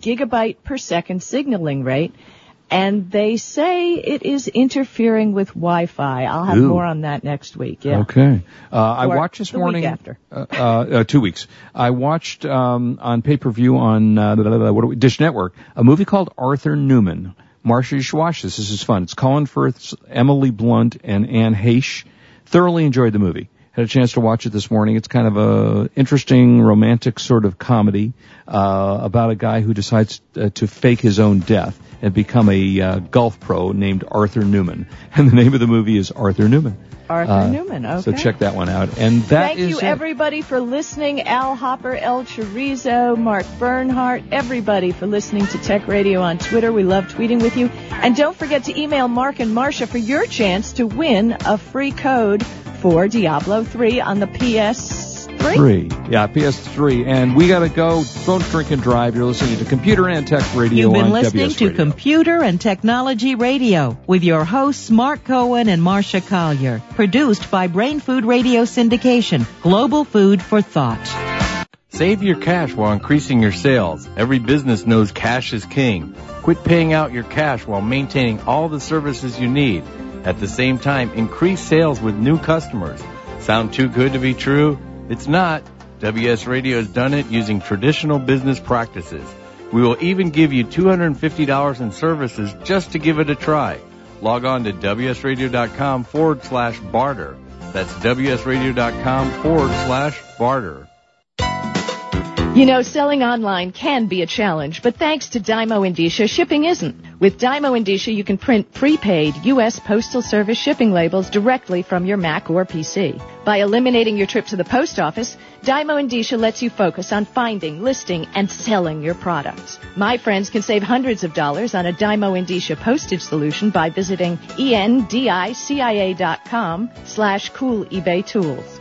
gigabyte 0.00 0.56
per 0.64 0.78
second 0.78 1.22
signaling 1.22 1.84
rate. 1.84 2.14
And 2.70 3.10
they 3.10 3.38
say 3.38 3.94
it 3.94 4.24
is 4.24 4.46
interfering 4.46 5.32
with 5.32 5.48
Wi-Fi. 5.48 6.24
I'll 6.26 6.44
have 6.44 6.58
Ooh. 6.58 6.68
more 6.68 6.84
on 6.84 7.00
that 7.00 7.24
next 7.24 7.56
week. 7.56 7.86
Yeah. 7.86 8.00
Okay. 8.00 8.42
Uh, 8.70 8.76
I 8.76 9.06
watched 9.06 9.38
this 9.38 9.50
the 9.50 9.58
week 9.58 9.62
morning. 9.62 9.86
after. 9.86 10.18
Uh, 10.30 10.44
uh, 10.52 10.56
uh, 10.56 11.04
two 11.04 11.22
weeks. 11.22 11.46
I 11.74 11.90
watched 11.90 12.44
um, 12.44 12.98
on 13.00 13.22
pay 13.22 13.38
per 13.38 13.50
view 13.50 13.78
on 13.78 14.18
uh, 14.18 14.36
we, 14.36 14.96
Dish 14.96 15.18
Network 15.18 15.54
a 15.76 15.82
movie 15.82 16.04
called 16.04 16.34
Arthur 16.36 16.76
Newman. 16.76 17.34
Marsha, 17.64 17.92
you 17.92 18.02
should 18.02 18.18
watch 18.18 18.42
this. 18.42 18.58
This 18.58 18.70
is 18.70 18.82
fun. 18.82 19.04
It's 19.04 19.14
Colin 19.14 19.46
Firth, 19.46 19.94
Emily 20.08 20.50
Blunt, 20.50 20.98
and 21.04 21.28
Anne 21.28 21.54
Heche. 21.54 22.04
Thoroughly 22.46 22.84
enjoyed 22.84 23.12
the 23.12 23.18
movie. 23.18 23.48
Had 23.78 23.84
a 23.84 23.88
chance 23.88 24.14
to 24.14 24.20
watch 24.20 24.44
it 24.44 24.50
this 24.50 24.72
morning. 24.72 24.96
It's 24.96 25.06
kind 25.06 25.28
of 25.28 25.36
a 25.36 25.88
interesting, 25.94 26.60
romantic 26.60 27.20
sort 27.20 27.44
of 27.44 27.58
comedy 27.58 28.12
uh, 28.48 28.98
about 29.02 29.30
a 29.30 29.36
guy 29.36 29.60
who 29.60 29.72
decides 29.72 30.20
uh, 30.36 30.48
to 30.54 30.66
fake 30.66 30.98
his 31.00 31.20
own 31.20 31.38
death. 31.38 31.78
and 32.02 32.12
become 32.12 32.48
a 32.48 32.80
uh, 32.80 32.98
golf 32.98 33.38
pro 33.38 33.70
named 33.70 34.02
Arthur 34.10 34.40
Newman. 34.44 34.88
And 35.14 35.30
the 35.30 35.36
name 35.36 35.54
of 35.54 35.60
the 35.60 35.68
movie 35.68 35.96
is 35.96 36.10
Arthur 36.10 36.48
Newman. 36.48 36.76
Arthur 37.08 37.30
Uh, 37.32 37.50
Newman. 37.50 37.86
Okay. 37.86 38.02
So 38.02 38.12
check 38.12 38.40
that 38.40 38.56
one 38.56 38.68
out. 38.68 38.98
And 38.98 39.22
that 39.30 39.54
Thank 39.54 39.60
you, 39.60 39.78
it. 39.78 39.84
everybody, 39.84 40.42
for 40.42 40.58
listening. 40.58 41.22
Al 41.22 41.54
Hopper, 41.54 41.94
El 41.94 42.24
Chorizo, 42.24 43.16
Mark 43.16 43.46
Bernhardt, 43.60 44.24
everybody 44.32 44.90
for 44.90 45.06
listening 45.06 45.46
to 45.46 45.58
Tech 45.58 45.86
Radio 45.86 46.20
on 46.20 46.38
Twitter. 46.38 46.72
We 46.72 46.82
love 46.82 47.04
tweeting 47.06 47.40
with 47.42 47.56
you. 47.56 47.66
And 47.90 48.16
don't 48.16 48.36
forget 48.36 48.64
to 48.64 48.76
email 48.80 49.06
Mark 49.06 49.38
and 49.38 49.52
Marsha 49.56 49.86
for 49.86 49.98
your 49.98 50.26
chance 50.26 50.72
to 50.74 50.86
win 50.88 51.36
a 51.46 51.58
free 51.58 51.92
code 51.92 52.44
for 52.78 53.08
Diablo 53.08 53.64
3 53.64 54.00
on 54.00 54.20
the 54.20 54.26
PS3. 54.26 55.18
Three. 55.38 55.88
Yeah, 56.10 56.26
PS3. 56.26 57.06
And 57.06 57.36
we 57.36 57.48
got 57.48 57.60
to 57.60 57.68
go. 57.68 58.02
Don't 58.26 58.42
drink 58.50 58.70
and 58.70 58.82
drive. 58.82 59.14
You're 59.14 59.24
listening 59.24 59.58
to 59.58 59.64
Computer 59.64 60.08
and 60.08 60.26
Tech 60.26 60.42
Radio 60.54 60.86
You've 60.86 60.94
been 60.94 61.04
on 61.06 61.10
listening 61.12 61.44
WS 61.44 61.56
to 61.58 61.64
Radio. 61.68 61.76
Computer 61.76 62.42
and 62.42 62.60
Technology 62.60 63.34
Radio 63.34 63.96
with 64.06 64.24
your 64.24 64.44
hosts 64.44 64.90
Mark 64.90 65.24
Cohen 65.24 65.68
and 65.68 65.80
Marsha 65.80 66.26
Collier. 66.26 66.82
Produced 66.90 67.50
by 67.50 67.68
Brain 67.68 68.00
Food 68.00 68.24
Radio 68.24 68.62
Syndication. 68.62 69.46
Global 69.62 70.04
food 70.04 70.42
for 70.42 70.60
thought. 70.60 71.06
Save 71.90 72.22
your 72.22 72.36
cash 72.36 72.74
while 72.74 72.92
increasing 72.92 73.40
your 73.40 73.52
sales. 73.52 74.08
Every 74.16 74.38
business 74.38 74.86
knows 74.86 75.10
cash 75.10 75.52
is 75.52 75.64
king. 75.64 76.14
Quit 76.42 76.62
paying 76.62 76.92
out 76.92 77.12
your 77.12 77.24
cash 77.24 77.66
while 77.66 77.80
maintaining 77.80 78.40
all 78.42 78.68
the 78.68 78.80
services 78.80 79.38
you 79.40 79.48
need. 79.48 79.84
At 80.24 80.40
the 80.40 80.48
same 80.48 80.78
time, 80.78 81.12
increase 81.12 81.60
sales 81.60 82.00
with 82.00 82.14
new 82.14 82.38
customers. 82.38 83.02
Sound 83.40 83.72
too 83.72 83.88
good 83.88 84.12
to 84.12 84.18
be 84.18 84.34
true? 84.34 84.78
It's 85.08 85.26
not. 85.26 85.62
WS 86.00 86.46
Radio 86.46 86.76
has 86.78 86.88
done 86.88 87.14
it 87.14 87.26
using 87.26 87.60
traditional 87.60 88.18
business 88.18 88.60
practices. 88.60 89.26
We 89.72 89.82
will 89.82 89.96
even 90.00 90.30
give 90.30 90.52
you 90.52 90.64
$250 90.64 91.80
in 91.80 91.92
services 91.92 92.54
just 92.64 92.92
to 92.92 92.98
give 92.98 93.18
it 93.18 93.30
a 93.30 93.34
try. 93.34 93.80
Log 94.20 94.44
on 94.44 94.64
to 94.64 94.72
WSRadio.com 94.72 96.04
forward 96.04 96.42
slash 96.44 96.78
barter. 96.78 97.36
That's 97.72 97.92
WSRadio.com 97.94 99.30
forward 99.42 99.70
slash 99.86 100.20
barter. 100.38 100.88
You 102.54 102.66
know, 102.66 102.82
selling 102.82 103.22
online 103.22 103.72
can 103.72 104.06
be 104.06 104.22
a 104.22 104.26
challenge, 104.26 104.82
but 104.82 104.96
thanks 104.96 105.30
to 105.30 105.40
Dymo 105.40 105.88
Endicia, 105.88 106.28
shipping 106.28 106.64
isn't. 106.64 107.07
With 107.20 107.40
Dymo 107.40 107.76
Endicia, 107.76 108.14
you 108.14 108.22
can 108.22 108.38
print 108.38 108.72
prepaid 108.72 109.34
U.S. 109.46 109.80
Postal 109.80 110.22
Service 110.22 110.56
shipping 110.56 110.92
labels 110.92 111.28
directly 111.28 111.82
from 111.82 112.06
your 112.06 112.16
Mac 112.16 112.48
or 112.48 112.64
PC. 112.64 113.20
By 113.44 113.56
eliminating 113.56 114.16
your 114.16 114.28
trip 114.28 114.46
to 114.46 114.56
the 114.56 114.64
post 114.64 115.00
office, 115.00 115.36
Dymo 115.62 116.00
Endicia 116.00 116.38
lets 116.38 116.62
you 116.62 116.70
focus 116.70 117.12
on 117.12 117.24
finding, 117.24 117.82
listing, 117.82 118.26
and 118.36 118.48
selling 118.48 119.02
your 119.02 119.16
products. 119.16 119.80
My 119.96 120.16
friends 120.16 120.48
can 120.48 120.62
save 120.62 120.84
hundreds 120.84 121.24
of 121.24 121.34
dollars 121.34 121.74
on 121.74 121.86
a 121.86 121.92
Dymo 121.92 122.40
Endicia 122.40 122.76
postage 122.76 123.22
solution 123.22 123.70
by 123.70 123.90
visiting 123.90 124.36
endicia.com 124.56 125.60
slash 127.04 127.50
cool 127.50 127.84
eBay 127.86 128.24
tools. 128.24 128.77